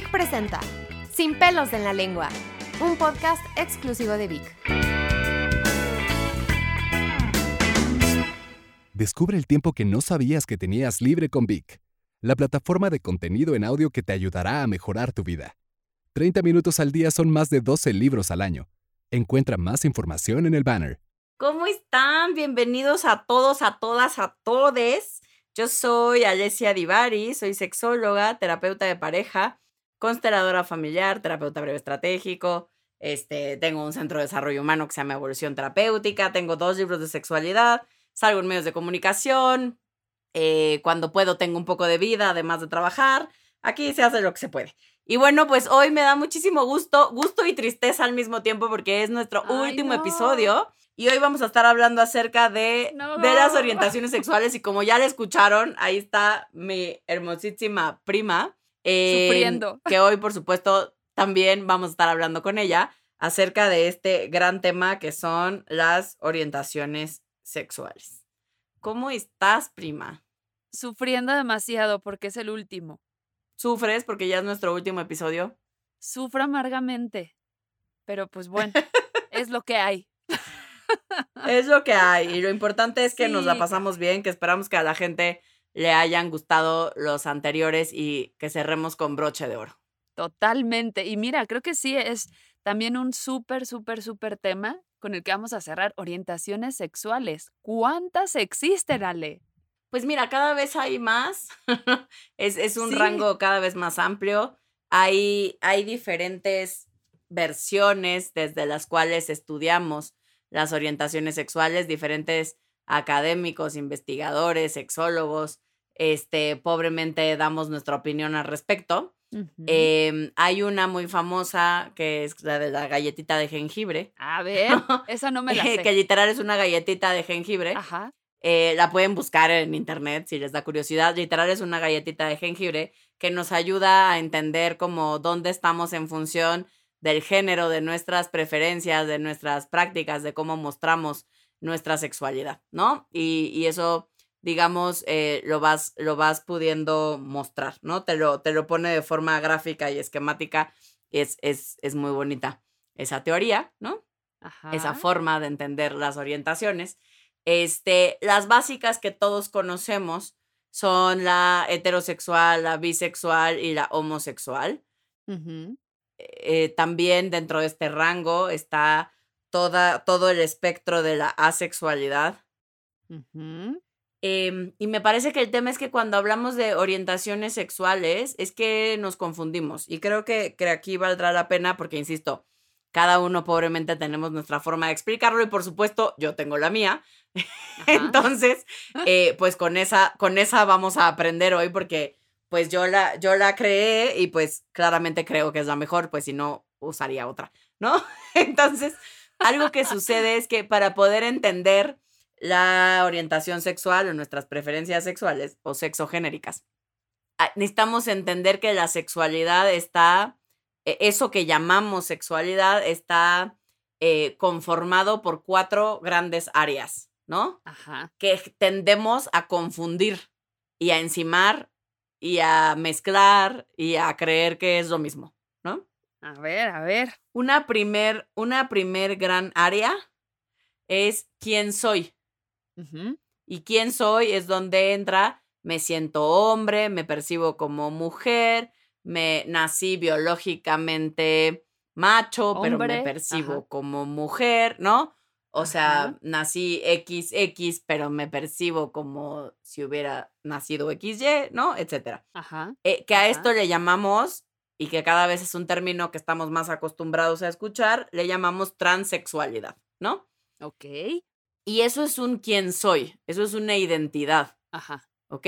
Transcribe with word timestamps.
Vic 0.00 0.10
presenta 0.10 0.60
Sin 1.12 1.38
pelos 1.38 1.74
en 1.74 1.84
la 1.84 1.92
lengua, 1.92 2.30
un 2.80 2.96
podcast 2.96 3.44
exclusivo 3.54 4.12
de 4.12 4.28
Vic. 4.28 4.56
Descubre 8.94 9.36
el 9.36 9.46
tiempo 9.46 9.74
que 9.74 9.84
no 9.84 10.00
sabías 10.00 10.46
que 10.46 10.56
tenías 10.56 11.02
libre 11.02 11.28
con 11.28 11.44
Vic, 11.44 11.82
la 12.22 12.34
plataforma 12.34 12.88
de 12.88 13.00
contenido 13.00 13.54
en 13.54 13.62
audio 13.62 13.90
que 13.90 14.02
te 14.02 14.14
ayudará 14.14 14.62
a 14.62 14.66
mejorar 14.66 15.12
tu 15.12 15.22
vida. 15.22 15.54
30 16.14 16.40
minutos 16.40 16.80
al 16.80 16.92
día 16.92 17.10
son 17.10 17.28
más 17.28 17.50
de 17.50 17.60
12 17.60 17.92
libros 17.92 18.30
al 18.30 18.40
año. 18.40 18.70
Encuentra 19.10 19.58
más 19.58 19.84
información 19.84 20.46
en 20.46 20.54
el 20.54 20.64
banner. 20.64 20.98
¿Cómo 21.36 21.66
están? 21.66 22.32
Bienvenidos 22.32 23.04
a 23.04 23.26
todos, 23.28 23.60
a 23.60 23.78
todas, 23.78 24.18
a 24.18 24.38
todes. 24.44 25.20
Yo 25.54 25.68
soy 25.68 26.24
Alessia 26.24 26.72
Divari, 26.72 27.34
soy 27.34 27.52
sexóloga, 27.52 28.38
terapeuta 28.38 28.86
de 28.86 28.96
pareja, 28.96 29.60
consteladora 30.00 30.64
familiar, 30.64 31.20
terapeuta 31.22 31.60
breve 31.60 31.76
estratégico. 31.76 32.68
Este, 32.98 33.56
tengo 33.56 33.84
un 33.84 33.92
centro 33.92 34.18
de 34.18 34.24
desarrollo 34.24 34.60
humano 34.62 34.88
que 34.88 34.94
se 34.94 35.00
llama 35.02 35.14
Evolución 35.14 35.54
Terapéutica, 35.54 36.32
tengo 36.32 36.56
dos 36.56 36.76
libros 36.78 36.98
de 36.98 37.06
sexualidad, 37.06 37.82
salgo 38.12 38.40
en 38.40 38.48
medios 38.48 38.64
de 38.64 38.72
comunicación, 38.72 39.78
eh, 40.34 40.80
cuando 40.82 41.12
puedo 41.12 41.36
tengo 41.36 41.56
un 41.56 41.64
poco 41.64 41.86
de 41.86 41.98
vida, 41.98 42.30
además 42.30 42.60
de 42.60 42.66
trabajar. 42.66 43.28
Aquí 43.62 43.92
se 43.94 44.02
hace 44.02 44.20
lo 44.20 44.32
que 44.32 44.40
se 44.40 44.48
puede. 44.48 44.74
Y 45.04 45.16
bueno, 45.16 45.46
pues 45.46 45.66
hoy 45.68 45.90
me 45.90 46.00
da 46.02 46.14
muchísimo 46.16 46.64
gusto, 46.64 47.10
gusto 47.12 47.44
y 47.46 47.52
tristeza 47.52 48.04
al 48.04 48.12
mismo 48.12 48.42
tiempo 48.42 48.68
porque 48.68 49.02
es 49.02 49.10
nuestro 49.10 49.44
Ay, 49.48 49.70
último 49.70 49.94
no. 49.94 50.00
episodio. 50.00 50.68
Y 50.96 51.08
hoy 51.08 51.18
vamos 51.18 51.40
a 51.42 51.46
estar 51.46 51.64
hablando 51.66 52.02
acerca 52.02 52.50
de, 52.50 52.92
No. 52.94 53.18
de 53.18 53.34
las 53.34 53.54
orientaciones 53.54 54.10
sexuales. 54.10 54.54
Y 54.54 54.60
como 54.60 54.82
ya 54.82 54.98
la 54.98 55.06
escucharon, 55.06 55.74
ahí 55.78 55.96
está 55.96 56.48
mi 56.52 57.00
hermosísima 57.06 58.00
prima. 58.04 58.56
Eh, 58.84 59.26
Sufriendo. 59.28 59.80
Que 59.84 60.00
hoy, 60.00 60.16
por 60.16 60.32
supuesto, 60.32 60.94
también 61.14 61.66
vamos 61.66 61.88
a 61.88 61.90
estar 61.92 62.08
hablando 62.08 62.42
con 62.42 62.58
ella 62.58 62.90
acerca 63.18 63.68
de 63.68 63.88
este 63.88 64.28
gran 64.28 64.60
tema 64.60 64.98
que 64.98 65.12
son 65.12 65.64
las 65.68 66.16
orientaciones 66.20 67.22
sexuales. 67.42 68.24
¿Cómo 68.80 69.10
estás, 69.10 69.70
prima? 69.74 70.24
Sufriendo 70.72 71.34
demasiado 71.34 72.00
porque 72.00 72.28
es 72.28 72.36
el 72.36 72.48
último. 72.48 73.00
¿Sufres 73.56 74.04
porque 74.04 74.28
ya 74.28 74.38
es 74.38 74.44
nuestro 74.44 74.72
último 74.72 75.00
episodio? 75.00 75.58
Sufro 75.98 76.44
amargamente. 76.44 77.36
Pero 78.06 78.26
pues 78.26 78.48
bueno, 78.48 78.72
es 79.30 79.50
lo 79.50 79.62
que 79.62 79.76
hay. 79.76 80.08
Es 81.46 81.66
lo 81.66 81.84
que 81.84 81.92
hay. 81.92 82.28
Y 82.28 82.40
lo 82.40 82.48
importante 82.48 83.04
es 83.04 83.14
que 83.14 83.28
nos 83.28 83.44
la 83.44 83.58
pasamos 83.58 83.98
bien, 83.98 84.22
que 84.22 84.30
esperamos 84.30 84.68
que 84.68 84.76
a 84.76 84.82
la 84.82 84.94
gente 84.94 85.42
le 85.74 85.92
hayan 85.92 86.30
gustado 86.30 86.92
los 86.96 87.26
anteriores 87.26 87.92
y 87.92 88.34
que 88.38 88.50
cerremos 88.50 88.96
con 88.96 89.16
broche 89.16 89.48
de 89.48 89.56
oro. 89.56 89.80
Totalmente. 90.14 91.06
Y 91.06 91.16
mira, 91.16 91.46
creo 91.46 91.62
que 91.62 91.74
sí 91.74 91.96
es 91.96 92.28
también 92.62 92.96
un 92.96 93.12
súper, 93.12 93.66
súper, 93.66 94.02
súper 94.02 94.36
tema 94.36 94.80
con 94.98 95.14
el 95.14 95.22
que 95.22 95.30
vamos 95.30 95.52
a 95.54 95.60
cerrar 95.62 95.94
orientaciones 95.96 96.76
sexuales. 96.76 97.50
¿Cuántas 97.62 98.36
existen, 98.36 99.02
Ale? 99.02 99.40
Pues 99.90 100.04
mira, 100.04 100.28
cada 100.28 100.52
vez 100.54 100.76
hay 100.76 100.98
más. 100.98 101.48
es, 102.36 102.56
es 102.58 102.76
un 102.76 102.90
Sí. 102.90 102.96
rango 102.96 103.38
cada 103.38 103.60
vez 103.60 103.74
más 103.76 103.98
amplio. 103.98 104.56
Hay, 104.90 105.56
hay 105.62 105.84
diferentes 105.84 106.88
versiones 107.30 108.34
desde 108.34 108.66
las 108.66 108.86
cuales 108.86 109.30
estudiamos 109.30 110.14
las 110.50 110.72
orientaciones 110.72 111.36
sexuales, 111.36 111.86
diferentes 111.88 112.58
académicos, 112.90 113.76
investigadores, 113.76 114.72
sexólogos. 114.72 115.60
Este, 115.94 116.56
pobremente 116.56 117.36
damos 117.36 117.70
nuestra 117.70 117.96
opinión 117.96 118.34
al 118.34 118.44
respecto. 118.44 119.14
Em, 119.66 120.32
hay 120.34 120.62
una 120.62 120.88
muy 120.88 121.06
famosa 121.06 121.92
que 121.94 122.24
es 122.24 122.42
la 122.42 122.58
de 122.58 122.70
la 122.70 122.88
galletita 122.88 123.38
de 123.38 123.46
jengibre. 123.46 124.12
a 124.18 124.42
ver, 124.42 124.72
esa 125.06 125.30
no 125.30 125.42
me 125.42 125.54
la 125.54 125.62
sé. 125.62 125.78
que 125.78 125.92
literal 125.92 126.28
es 126.28 126.40
una 126.40 126.56
galletita 126.56 127.12
de 127.12 127.22
jengibre. 127.22 127.74
Ajá. 127.76 128.12
Eh, 128.42 128.72
la 128.76 128.90
pueden 128.90 129.14
buscar 129.14 129.50
en 129.50 129.74
internet 129.74 130.26
si 130.26 130.38
les 130.38 130.50
da 130.50 130.64
curiosidad. 130.64 131.14
Literal 131.14 131.48
es 131.50 131.60
una 131.60 131.78
galletita 131.78 132.26
de 132.26 132.38
jengibre 132.38 132.92
que 133.18 133.30
nos 133.30 133.52
ayuda 133.52 134.10
a 134.10 134.18
entender 134.18 134.78
como 134.78 135.18
dónde 135.18 135.50
estamos 135.50 135.92
en 135.92 136.08
función 136.08 136.66
del 137.00 137.22
género, 137.22 137.68
de 137.68 137.82
nuestras 137.82 138.28
preferencias, 138.28 139.06
de 139.06 139.18
nuestras 139.18 139.66
prácticas, 139.66 140.22
de 140.22 140.34
cómo 140.34 140.56
mostramos 140.56 141.26
nuestra 141.60 141.96
sexualidad, 141.98 142.62
¿no? 142.70 143.08
Y, 143.12 143.50
y 143.54 143.66
eso, 143.66 144.10
digamos, 144.40 145.04
eh, 145.06 145.42
lo, 145.44 145.60
vas, 145.60 145.94
lo 145.96 146.16
vas 146.16 146.40
pudiendo 146.40 147.18
mostrar, 147.20 147.76
¿no? 147.82 148.04
Te 148.04 148.16
lo, 148.16 148.40
te 148.40 148.52
lo 148.52 148.66
pone 148.66 148.88
de 148.90 149.02
forma 149.02 149.40
gráfica 149.40 149.90
y 149.90 149.98
esquemática. 149.98 150.72
Es, 151.10 151.38
es, 151.42 151.78
es 151.82 151.94
muy 151.94 152.12
bonita 152.12 152.62
esa 152.94 153.22
teoría, 153.24 153.72
¿no? 153.80 154.04
Ajá. 154.42 154.74
esa 154.74 154.94
forma 154.94 155.38
de 155.38 155.48
entender 155.48 155.94
las 155.94 156.16
orientaciones. 156.16 156.98
Este, 157.44 158.18
las 158.20 158.48
básicas 158.48 158.98
que 158.98 159.10
todos 159.10 159.48
conocemos 159.48 160.36
son 160.70 161.24
la 161.24 161.66
heterosexual, 161.68 162.62
la 162.62 162.76
bisexual 162.76 163.58
y 163.58 163.74
la 163.74 163.88
homosexual. 163.90 164.82
Eh, 166.18 166.70
también 166.70 167.30
dentro 167.30 167.60
de 167.60 167.66
este 167.66 167.88
rango 167.88 168.48
está 168.48 169.12
toda, 169.50 170.04
todo 170.04 170.30
el 170.30 170.40
espectro 170.40 171.02
de 171.02 171.16
la 171.16 171.28
asexualidad. 171.28 172.44
Em, 174.22 174.74
y 174.78 174.86
me 174.86 175.00
parece 175.00 175.32
que 175.32 175.40
el 175.40 175.50
tema 175.50 175.70
es 175.70 175.78
que 175.78 175.90
cuando 175.90 176.16
hablamos 176.16 176.54
de 176.54 176.74
orientaciones 176.74 177.54
sexuales 177.54 178.34
es 178.38 178.52
que 178.52 178.96
nos 178.98 179.16
confundimos. 179.16 179.88
Y 179.88 180.00
creo 180.00 180.24
que, 180.24 180.54
que 180.56 180.68
aquí 180.68 180.96
valdrá 180.96 181.32
la 181.32 181.48
pena 181.48 181.76
porque, 181.76 181.96
insisto, 181.96 182.44
cada 182.92 183.20
uno 183.20 183.44
pobremente 183.44 183.96
tenemos 183.96 184.32
nuestra 184.32 184.60
forma 184.60 184.86
de 184.86 184.92
explicarlo 184.92 185.42
y 185.42 185.46
por 185.46 185.62
supuesto 185.62 186.14
yo 186.18 186.34
tengo 186.34 186.58
la 186.58 186.70
mía. 186.70 187.02
Entonces, 187.86 188.66
eh, 189.06 189.34
pues 189.38 189.56
con 189.56 189.76
esa, 189.76 190.14
con 190.18 190.38
esa 190.38 190.64
vamos 190.64 190.96
a 190.96 191.08
aprender 191.08 191.54
hoy 191.54 191.68
porque 191.68 192.18
pues 192.48 192.68
yo 192.68 192.86
la, 192.86 193.16
yo 193.16 193.36
la 193.36 193.54
creé 193.54 194.18
y 194.18 194.26
pues 194.26 194.64
claramente 194.72 195.24
creo 195.24 195.52
que 195.52 195.60
es 195.60 195.66
la 195.66 195.76
mejor, 195.76 196.10
pues 196.10 196.24
si 196.24 196.32
no 196.32 196.66
usaría 196.80 197.28
otra, 197.28 197.52
¿no? 197.78 198.02
Entonces, 198.34 198.94
algo 199.40 199.70
que 199.70 199.84
sucede 199.84 200.36
es 200.36 200.48
que 200.48 200.64
para 200.64 200.94
poder 200.94 201.22
entender 201.22 201.98
la 202.36 203.02
orientación 203.04 203.60
sexual 203.60 204.08
o 204.08 204.14
nuestras 204.14 204.46
preferencias 204.46 205.04
sexuales 205.04 205.58
o 205.62 205.74
sexogenéricas, 205.74 206.64
ah, 207.38 207.52
necesitamos 207.56 208.08
entender 208.08 208.60
que 208.60 208.72
la 208.72 208.88
sexualidad 208.88 209.70
está, 209.70 210.38
eh, 210.84 210.96
eso 211.00 211.30
que 211.30 211.46
llamamos 211.46 212.06
sexualidad 212.06 212.86
está 212.86 213.58
eh, 214.00 214.36
conformado 214.38 215.20
por 215.20 215.44
cuatro 215.44 216.00
grandes 216.00 216.50
áreas, 216.54 217.10
¿no? 217.26 217.60
Ajá. 217.64 218.12
que 218.18 218.54
tendemos 218.58 219.28
a 219.32 219.46
confundir 219.46 220.30
y 220.78 220.90
a 220.90 220.98
encimar 220.98 221.70
y 222.18 222.38
a 222.38 222.74
mezclar 222.76 223.66
y 223.76 223.96
a 223.96 224.16
creer 224.16 224.58
que 224.58 224.78
es 224.78 224.88
lo 224.88 224.98
mismo, 224.98 225.34
¿no? 225.62 225.86
A 226.22 226.32
ver, 226.34 226.68
a 226.68 226.80
ver. 226.80 227.14
Una 227.32 227.66
primer, 227.66 228.28
una 228.34 228.68
primer 228.68 229.16
gran 229.16 229.52
área 229.54 229.94
es 230.88 231.30
quién 231.38 231.72
soy. 231.72 232.14
Y 233.46 233.62
quién 233.62 233.92
soy 233.92 234.32
es 234.32 234.46
donde 234.46 234.94
entra, 234.94 235.44
me 235.62 235.78
siento 235.78 236.26
hombre, 236.26 236.88
me 236.88 237.04
percibo 237.04 237.56
como 237.56 237.90
mujer, 237.90 238.72
me 239.02 239.44
nací 239.48 239.96
biológicamente 239.96 241.66
macho, 241.94 242.58
pero 242.62 242.78
me 242.78 243.02
percibo 243.02 243.52
ajá. 243.52 243.66
como 243.68 244.06
mujer, 244.06 244.76
¿no? 244.78 245.14
O 245.52 245.66
sea, 245.66 246.16
nací 246.22 246.80
XX, 246.84 247.82
pero 247.84 248.08
me 248.08 248.28
percibo 248.28 248.92
como 248.92 249.52
si 249.62 249.84
hubiera 249.84 250.32
nacido 250.44 250.90
XY, 250.90 251.50
¿no? 251.50 251.76
Etcétera. 251.76 252.24
Ajá. 252.32 252.74
Eh, 252.84 253.04
que 253.04 253.14
a 253.14 253.20
Ajá. 253.20 253.28
esto 253.28 253.52
le 253.52 253.66
llamamos, 253.66 254.44
y 254.80 254.86
que 254.86 255.04
cada 255.04 255.26
vez 255.26 255.42
es 255.42 255.54
un 255.54 255.66
término 255.66 256.10
que 256.10 256.16
estamos 256.16 256.50
más 256.50 256.70
acostumbrados 256.70 257.42
a 257.42 257.48
escuchar, 257.48 258.08
le 258.12 258.26
llamamos 258.26 258.78
transexualidad, 258.78 259.76
¿no? 259.98 260.26
Ok. 260.58 260.86
Y 261.66 261.82
eso 261.82 262.02
es 262.02 262.18
un 262.18 262.38
quién 262.38 262.72
soy, 262.72 263.20
eso 263.26 263.42
es 263.42 263.52
una 263.52 263.76
identidad. 263.76 264.56
Ajá. 264.72 265.10
¿ok? 265.28 265.46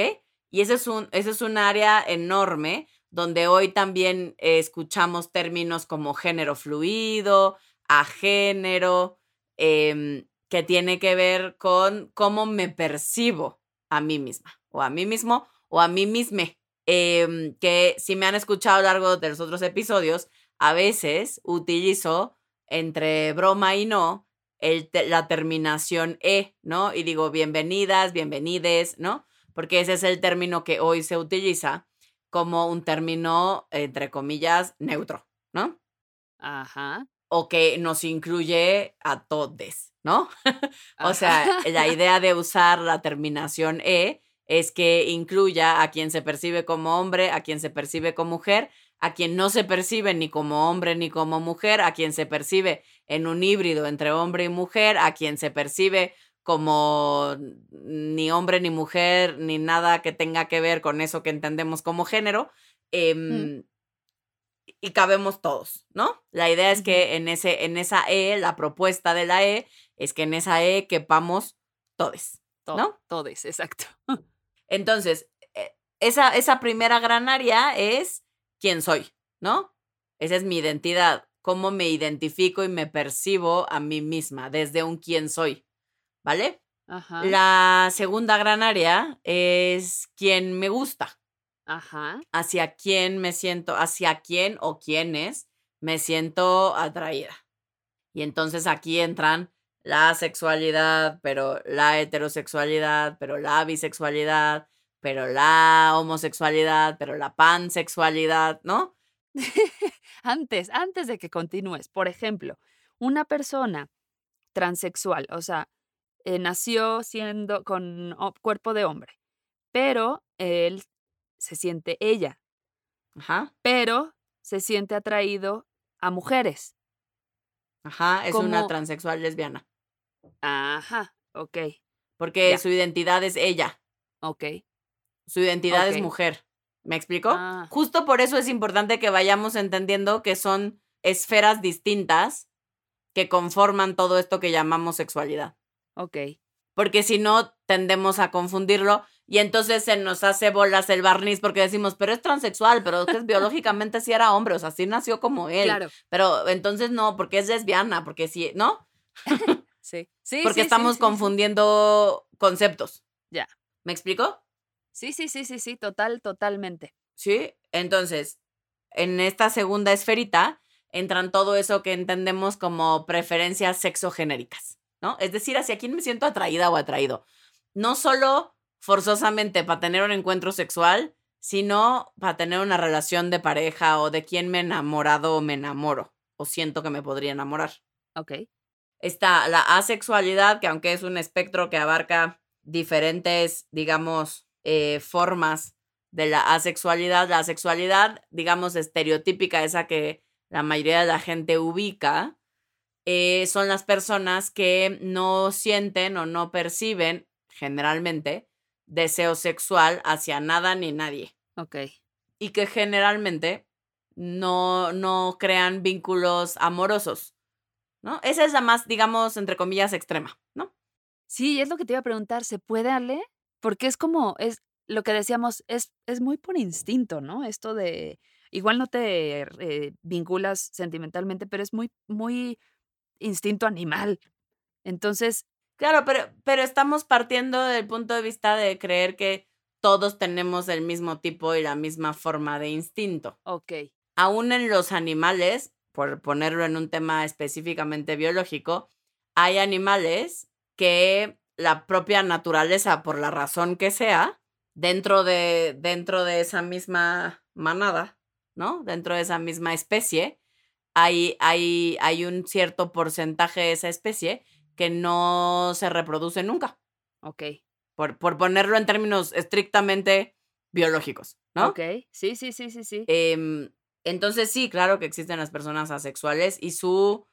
Y 0.51 0.61
ese 0.61 0.75
es 0.75 0.87
un, 0.87 1.09
ese 1.13 1.31
es 1.31 1.43
un 1.43 1.59
área 1.59 2.03
enorme 2.07 2.89
donde 3.11 3.47
hoy 3.47 3.69
también 3.69 4.35
eh, 4.39 4.59
escuchamos 4.59 5.33
términos 5.33 5.87
como 5.87 6.15
género 6.15 6.55
fluido, 6.55 7.57
agénero, 7.89 9.19
em, 9.57 10.27
que 10.49 10.63
tiene 10.63 10.99
que 10.99 11.15
ver 11.15 11.57
con 11.59 12.11
cómo 12.15 12.47
me 12.47 12.69
percibo 12.69 13.61
a 13.91 14.01
mí 14.01 14.19
misma, 14.19 14.61
o 14.71 14.83
a 14.83 14.91
mí 14.91 15.07
mismo, 15.07 15.47
o 15.69 15.81
a 15.81 15.89
mí 15.89 16.07
misme. 16.07 16.59
Em, 16.87 17.55
que 17.61 17.95
si 17.99 18.17
me 18.17 18.27
han 18.27 18.35
escuchado 18.35 18.77
a 18.79 18.81
lo 18.83 18.87
largo 18.89 19.17
de 19.17 19.29
los 19.29 19.41
otros 19.41 19.63
episodios, 19.63 20.29
a 20.59 20.73
veces 20.73 21.41
utilizo 21.45 22.37
entre 22.67 23.33
broma 23.35 23.77
y 23.77 23.87
no 23.87 24.27
el 24.59 24.89
te- 24.91 25.09
la 25.09 25.29
terminación 25.29 26.19
E, 26.23 26.57
¿no? 26.63 26.95
Y 26.95 27.03
digo 27.05 27.31
bienvenidas, 27.31 28.13
bienvenides, 28.13 28.99
¿no? 28.99 29.27
Porque 29.55 29.81
ese 29.81 29.95
es 29.95 30.03
el 30.03 30.21
término 30.21 30.65
que 30.65 30.81
hoy 30.81 31.03
se 31.03 31.17
utiliza 31.19 31.87
como 32.31 32.67
un 32.67 32.83
término, 32.85 33.69
entre 33.71 34.11
comillas, 34.11 34.75
neutro, 34.79 35.27
¿no? 35.53 35.81
Ajá. 36.39 37.07
O 37.29 37.49
que 37.49 37.79
nos 37.79 38.05
incluye 38.05 38.97
a 39.01 39.25
todes, 39.25 39.93
¿no? 40.03 40.29
o 41.01 41.15
sea, 41.15 41.47
la 41.67 41.89
idea 41.89 42.21
de 42.21 42.35
usar 42.35 42.79
la 42.81 43.03
terminación 43.03 43.81
E 43.83 44.23
es 44.59 44.71
que 44.71 45.09
incluya 45.09 45.81
a 45.83 45.91
quien 45.91 46.11
se 46.11 46.21
percibe 46.21 46.67
como 46.67 47.01
hombre, 47.01 47.31
a 47.31 47.43
quien 47.43 47.59
se 47.59 47.71
percibe 47.71 48.13
como 48.13 48.33
mujer, 48.33 48.69
a 48.99 49.15
quien 49.15 49.35
no 49.35 49.49
se 49.49 49.65
percibe 49.65 50.13
ni 50.13 50.29
como 50.29 50.71
hombre 50.71 50.95
ni 50.95 51.09
como 51.09 51.41
mujer, 51.41 51.81
a 51.81 51.95
quien 51.95 52.13
se 52.13 52.27
percibe 52.27 52.85
en 53.07 53.27
un 53.27 53.43
híbrido 53.43 53.87
entre 53.87 54.13
hombre 54.13 54.45
y 54.45 54.49
mujer, 54.51 54.99
a 54.99 55.15
quien 55.15 55.39
se 55.39 55.51
percibe 55.51 56.15
como 56.43 57.35
ni 57.71 58.31
hombre 58.31 58.61
ni 58.61 58.69
mujer 58.69 59.39
ni 59.39 59.59
nada 59.59 60.03
que 60.03 60.13
tenga 60.13 60.49
que 60.49 60.61
ver 60.61 60.83
con 60.83 61.01
eso 61.01 61.23
que 61.23 61.31
entendemos 61.31 61.81
como 61.81 62.05
género. 62.05 62.51
Em, 62.91 63.65
y 64.83 64.91
cabemos 64.91 65.41
todos, 65.41 65.87
¿no? 65.95 66.23
La 66.31 66.51
idea 66.51 66.73
es 66.73 66.83
que 66.83 67.17
en, 67.17 67.29
ese, 67.29 67.65
en 67.65 67.79
esa 67.79 68.05
E, 68.07 68.39
la 68.39 68.55
propuesta 68.55 69.15
de 69.15 69.25
la 69.25 69.45
E, 69.45 69.67
es 69.97 70.13
que 70.13 70.25
en 70.25 70.35
esa 70.35 70.63
E 70.63 70.87
quepamos 70.89 71.57
todos, 71.97 72.41
¿no? 72.67 73.01
Todes, 73.07 73.47
exacto. 73.47 73.87
Entonces, 74.73 75.29
eh, 75.55 75.77
esa, 76.01 76.35
esa 76.35 76.59
primera 76.59 76.99
gran 76.99 77.29
área 77.29 77.77
es 77.77 78.25
quién 78.59 78.81
soy, 78.81 79.13
¿no? 79.39 79.77
Esa 80.19 80.37
es 80.37 80.45
mi 80.45 80.57
identidad, 80.57 81.29
cómo 81.43 81.71
me 81.71 81.91
identifico 81.91 82.65
y 82.65 82.69
me 82.69 82.87
percibo 82.87 83.71
a 83.71 83.81
mí 83.81 84.01
misma 84.01 84.49
desde 84.49 84.83
un 84.83 84.97
quién 84.97 85.29
soy, 85.29 85.67
¿vale? 86.25 86.63
Ajá. 86.89 87.23
La 87.25 87.91
segunda 87.93 88.39
gran 88.39 88.63
área 88.63 89.21
es 89.25 90.09
quién 90.17 90.59
me 90.59 90.71
gusta, 90.71 91.21
Ajá. 91.67 92.21
hacia 92.33 92.75
quién 92.75 93.19
me 93.19 93.33
siento, 93.33 93.77
hacia 93.77 94.21
quién 94.21 94.57
o 94.63 94.79
quiénes 94.79 95.51
me 95.83 95.99
siento 95.99 96.75
atraída. 96.77 97.37
Y 98.15 98.23
entonces 98.23 98.67
aquí 98.67 99.01
entran 99.01 99.53
la 99.83 100.15
sexualidad, 100.15 101.19
pero 101.23 101.61
la 101.65 102.01
heterosexualidad, 102.01 103.17
pero 103.19 103.39
la 103.39 103.65
bisexualidad, 103.65 104.69
pero 105.01 105.27
la 105.27 105.93
homosexualidad, 105.97 106.97
pero 106.99 107.17
la 107.17 107.35
pansexualidad, 107.35 108.61
¿no? 108.63 108.97
antes, 110.23 110.71
antes 110.71 111.07
de 111.09 111.19
que 111.19 111.31
continúes, 111.31 111.89
por 111.89 112.07
ejemplo, 112.07 112.59
una 112.99 113.25
persona 113.25 113.91
transexual, 114.53 115.27
o 115.31 115.43
sea, 115.43 115.69
eh, 116.25 116.39
nació 116.39 117.03
siendo 117.03 117.65
con 117.65 118.17
cuerpo 118.41 118.75
de 118.75 118.85
hombre, 118.85 119.19
pero 119.73 120.23
él 120.39 120.85
se 121.39 121.57
siente 121.57 121.97
ella, 121.99 122.39
Ajá. 123.17 123.53
pero 123.63 124.15
se 124.43 124.61
siente 124.61 124.95
atraído 124.95 125.67
a 126.01 126.11
mujeres. 126.13 126.77
Ajá, 127.85 128.29
es 128.29 128.37
una 128.37 128.69
transexual 128.69 129.21
lesbiana. 129.21 129.67
Ajá, 130.41 131.15
ok. 131.35 131.59
Porque 132.17 132.57
su 132.59 132.69
identidad 132.69 133.23
es 133.25 133.37
ella. 133.37 133.81
Ok. 134.21 134.45
Su 135.27 135.41
identidad 135.41 135.89
es 135.89 136.01
mujer. 136.01 136.45
¿Me 136.85 136.97
explico? 136.97 137.31
Ah. 137.31 137.67
Justo 137.71 138.05
por 138.05 138.21
eso 138.21 138.37
es 138.37 138.49
importante 138.49 138.99
que 138.99 139.11
vayamos 139.11 139.55
entendiendo 139.55 140.23
que 140.23 140.37
son 140.37 140.81
esferas 141.03 141.63
distintas 141.63 142.49
que 143.15 143.29
conforman 143.29 143.97
todo 143.97 144.19
esto 144.19 144.41
que 144.41 144.51
llamamos 144.51 144.97
sexualidad. 144.97 145.57
Ok. 145.95 146.17
Porque 146.75 147.03
si 147.03 147.19
no, 147.19 147.55
tendemos 147.67 148.19
a 148.19 148.31
confundirlo 148.31 149.05
y 149.27 149.39
entonces 149.39 149.85
se 149.85 149.97
nos 149.97 150.25
hace 150.25 150.51
bolas 150.51 150.91
el 150.91 151.03
barniz 151.03 151.41
porque 151.41 151.61
decimos, 151.61 151.95
pero 151.95 152.13
es 152.13 152.23
transexual, 152.23 152.83
pero 152.83 153.07
es 153.07 153.27
biológicamente 153.27 154.01
sí 154.01 154.13
era 154.13 154.33
hombre, 154.33 154.55
o 154.55 154.59
sea, 154.59 154.71
sí 154.71 154.87
nació 154.87 155.21
como 155.21 155.49
él. 155.49 155.65
Claro. 155.65 155.89
Pero 156.09 156.49
entonces 156.49 156.91
no, 156.91 157.17
porque 157.17 157.39
es 157.39 157.49
lesbiana, 157.49 158.05
porque 158.05 158.29
sí, 158.29 158.53
¿no? 158.55 158.89
sí. 159.83 160.09
Sí. 160.23 160.41
Porque 160.43 160.63
estamos 160.63 160.97
confundiendo 160.97 162.27
conceptos. 162.39 163.05
Ya. 163.31 163.47
¿Me 163.85 163.93
explico? 163.93 164.43
Sí, 164.93 165.13
sí, 165.13 165.29
sí, 165.29 165.45
sí, 165.45 165.59
sí, 165.59 165.77
total, 165.77 166.23
totalmente. 166.23 166.95
Sí, 167.15 167.55
entonces, 167.73 168.39
en 168.91 169.21
esta 169.21 169.51
segunda 169.51 169.93
esferita 169.93 170.63
entran 170.91 171.33
todo 171.33 171.57
eso 171.57 171.83
que 171.83 171.93
entendemos 171.93 172.57
como 172.57 173.07
preferencias 173.07 173.79
sexogenéricas, 173.79 174.79
¿no? 175.01 175.17
Es 175.19 175.33
decir, 175.33 175.57
hacia 175.57 175.79
quién 175.79 175.95
me 175.95 176.03
siento 176.03 176.27
atraída 176.27 176.71
o 176.71 176.77
atraído. 176.77 177.25
No 177.75 177.95
solo 177.95 178.55
forzosamente 178.81 179.65
para 179.65 179.81
tener 179.81 180.03
un 180.03 180.13
encuentro 180.13 180.53
sexual, 180.53 181.15
sino 181.41 182.13
para 182.21 182.37
tener 182.37 182.61
una 182.61 182.77
relación 182.77 183.31
de 183.31 183.41
pareja 183.41 183.99
o 184.01 184.11
de 184.11 184.25
quién 184.25 184.49
me 184.49 184.59
he 184.59 184.61
enamorado 184.61 185.37
o 185.37 185.41
me 185.41 185.55
enamoro 185.55 186.13
o 186.37 186.45
siento 186.45 186.83
que 186.83 186.91
me 186.91 187.03
podría 187.03 187.33
enamorar. 187.33 187.73
Ok. 188.15 188.33
Está 189.03 189.49
la 189.49 189.61
asexualidad, 189.61 190.61
que 190.61 190.69
aunque 190.69 190.93
es 190.93 191.03
un 191.03 191.19
espectro 191.19 191.69
que 191.69 191.77
abarca 191.77 192.41
diferentes, 192.63 193.67
digamos, 193.71 194.47
eh, 194.65 195.01
formas 195.01 195.75
de 196.13 196.27
la 196.27 196.55
asexualidad. 196.55 197.29
La 197.29 197.39
asexualidad, 197.39 198.23
digamos, 198.31 198.77
estereotípica, 198.77 199.65
esa 199.65 199.87
que 199.87 200.23
la 200.51 200.63
mayoría 200.63 201.01
de 201.01 201.07
la 201.07 201.19
gente 201.19 201.59
ubica, 201.59 202.39
eh, 203.05 203.47
son 203.47 203.69
las 203.69 203.83
personas 203.83 204.51
que 204.51 204.99
no 205.01 205.51
sienten 205.51 206.17
o 206.17 206.27
no 206.27 206.53
perciben, 206.53 207.27
generalmente, 207.49 208.49
deseo 208.87 209.35
sexual 209.35 210.01
hacia 210.05 210.41
nada 210.41 210.75
ni 210.75 210.93
nadie. 210.93 211.35
Ok. 211.57 211.77
Y 212.39 212.51
que 212.51 212.67
generalmente 212.67 213.67
no, 214.15 214.93
no 214.93 215.37
crean 215.41 215.83
vínculos 215.83 216.57
amorosos, 216.59 217.35
¿no? 218.03 218.21
Esa 218.23 218.45
es 218.45 218.53
la 218.53 218.61
más, 218.61 218.87
digamos, 218.87 219.37
entre 219.37 219.57
comillas, 219.57 219.93
extrema, 219.93 220.39
¿no? 220.55 220.75
Sí, 221.27 221.61
es 221.61 221.69
lo 221.69 221.77
que 221.77 221.85
te 221.85 221.95
iba 221.95 222.01
a 222.01 222.05
preguntar, 222.05 222.45
¿se 222.45 222.59
puede, 222.59 222.91
Ale? 222.91 223.23
Porque 223.61 223.87
es 223.87 223.97
como, 223.97 224.35
es 224.39 224.63
lo 224.87 225.03
que 225.03 225.13
decíamos, 225.13 225.65
es, 225.69 225.93
es 226.07 226.21
muy 226.21 226.37
por 226.37 226.59
instinto, 226.59 227.21
¿no? 227.21 227.45
Esto 227.45 227.75
de, 227.75 228.21
igual 228.51 228.79
no 228.79 228.87
te 228.87 229.43
eh, 229.43 229.95
vinculas 230.03 230.71
sentimentalmente, 230.73 231.47
pero 231.47 231.63
es 231.63 231.73
muy, 231.73 231.91
muy 232.07 232.59
instinto 233.19 233.67
animal. 233.67 234.21
Entonces... 234.85 235.47
Claro, 235.77 236.05
pero, 236.05 236.33
pero 236.45 236.63
estamos 236.63 237.05
partiendo 237.05 237.61
del 237.63 237.87
punto 237.87 238.15
de 238.15 238.23
vista 238.23 238.55
de 238.57 238.79
creer 238.79 239.17
que 239.17 239.49
todos 239.81 240.19
tenemos 240.19 240.69
el 240.69 240.83
mismo 240.83 241.19
tipo 241.19 241.55
y 241.55 241.63
la 241.63 241.75
misma 241.75 242.15
forma 242.15 242.59
de 242.59 242.69
instinto. 242.69 243.41
Ok. 243.43 243.73
Aún 244.15 244.53
en 244.53 244.69
los 244.69 244.93
animales, 244.93 245.73
por 245.93 246.21
ponerlo 246.21 246.65
en 246.65 246.77
un 246.77 246.89
tema 246.89 247.25
específicamente 247.25 248.17
biológico, 248.17 248.89
hay 249.35 249.59
animales 249.59 250.49
que 250.77 251.39
la 251.57 251.87
propia 251.87 252.23
naturaleza, 252.23 253.03
por 253.03 253.19
la 253.19 253.31
razón 253.31 253.77
que 253.77 253.91
sea, 253.91 254.41
dentro 254.75 255.23
de, 255.25 255.77
dentro 255.79 256.25
de 256.25 256.41
esa 256.41 256.63
misma 256.63 257.45
manada, 257.55 258.19
¿no? 258.55 258.83
Dentro 258.85 259.15
de 259.15 259.21
esa 259.21 259.39
misma 259.39 259.75
especie, 259.75 260.41
hay, 260.95 261.37
hay, 261.41 261.97
hay 262.01 262.25
un 262.25 262.47
cierto 262.47 262.93
porcentaje 262.93 263.61
de 263.61 263.73
esa 263.73 263.89
especie 263.89 264.45
que 264.77 264.91
no 264.91 265.73
se 265.75 265.91
reproduce 265.91 266.43
nunca. 266.43 266.79
Ok. 267.21 267.43
Por, 267.95 268.19
por 268.19 268.39
ponerlo 268.39 268.77
en 268.77 268.87
términos 268.87 269.33
estrictamente 269.35 270.35
biológicos, 270.73 271.39
¿no? 271.55 271.69
Ok, 271.69 271.81
sí, 272.11 272.35
sí, 272.35 272.53
sí, 272.53 272.71
sí, 272.71 272.85
sí. 272.85 273.05
Em, 273.07 273.71
entonces 274.05 274.51
sí, 274.51 274.69
claro 274.71 274.99
que 274.99 275.07
existen 275.07 275.39
las 275.39 275.51
personas 275.51 275.91
asexuales 275.91 276.59
y 276.61 276.73
su 276.73 277.27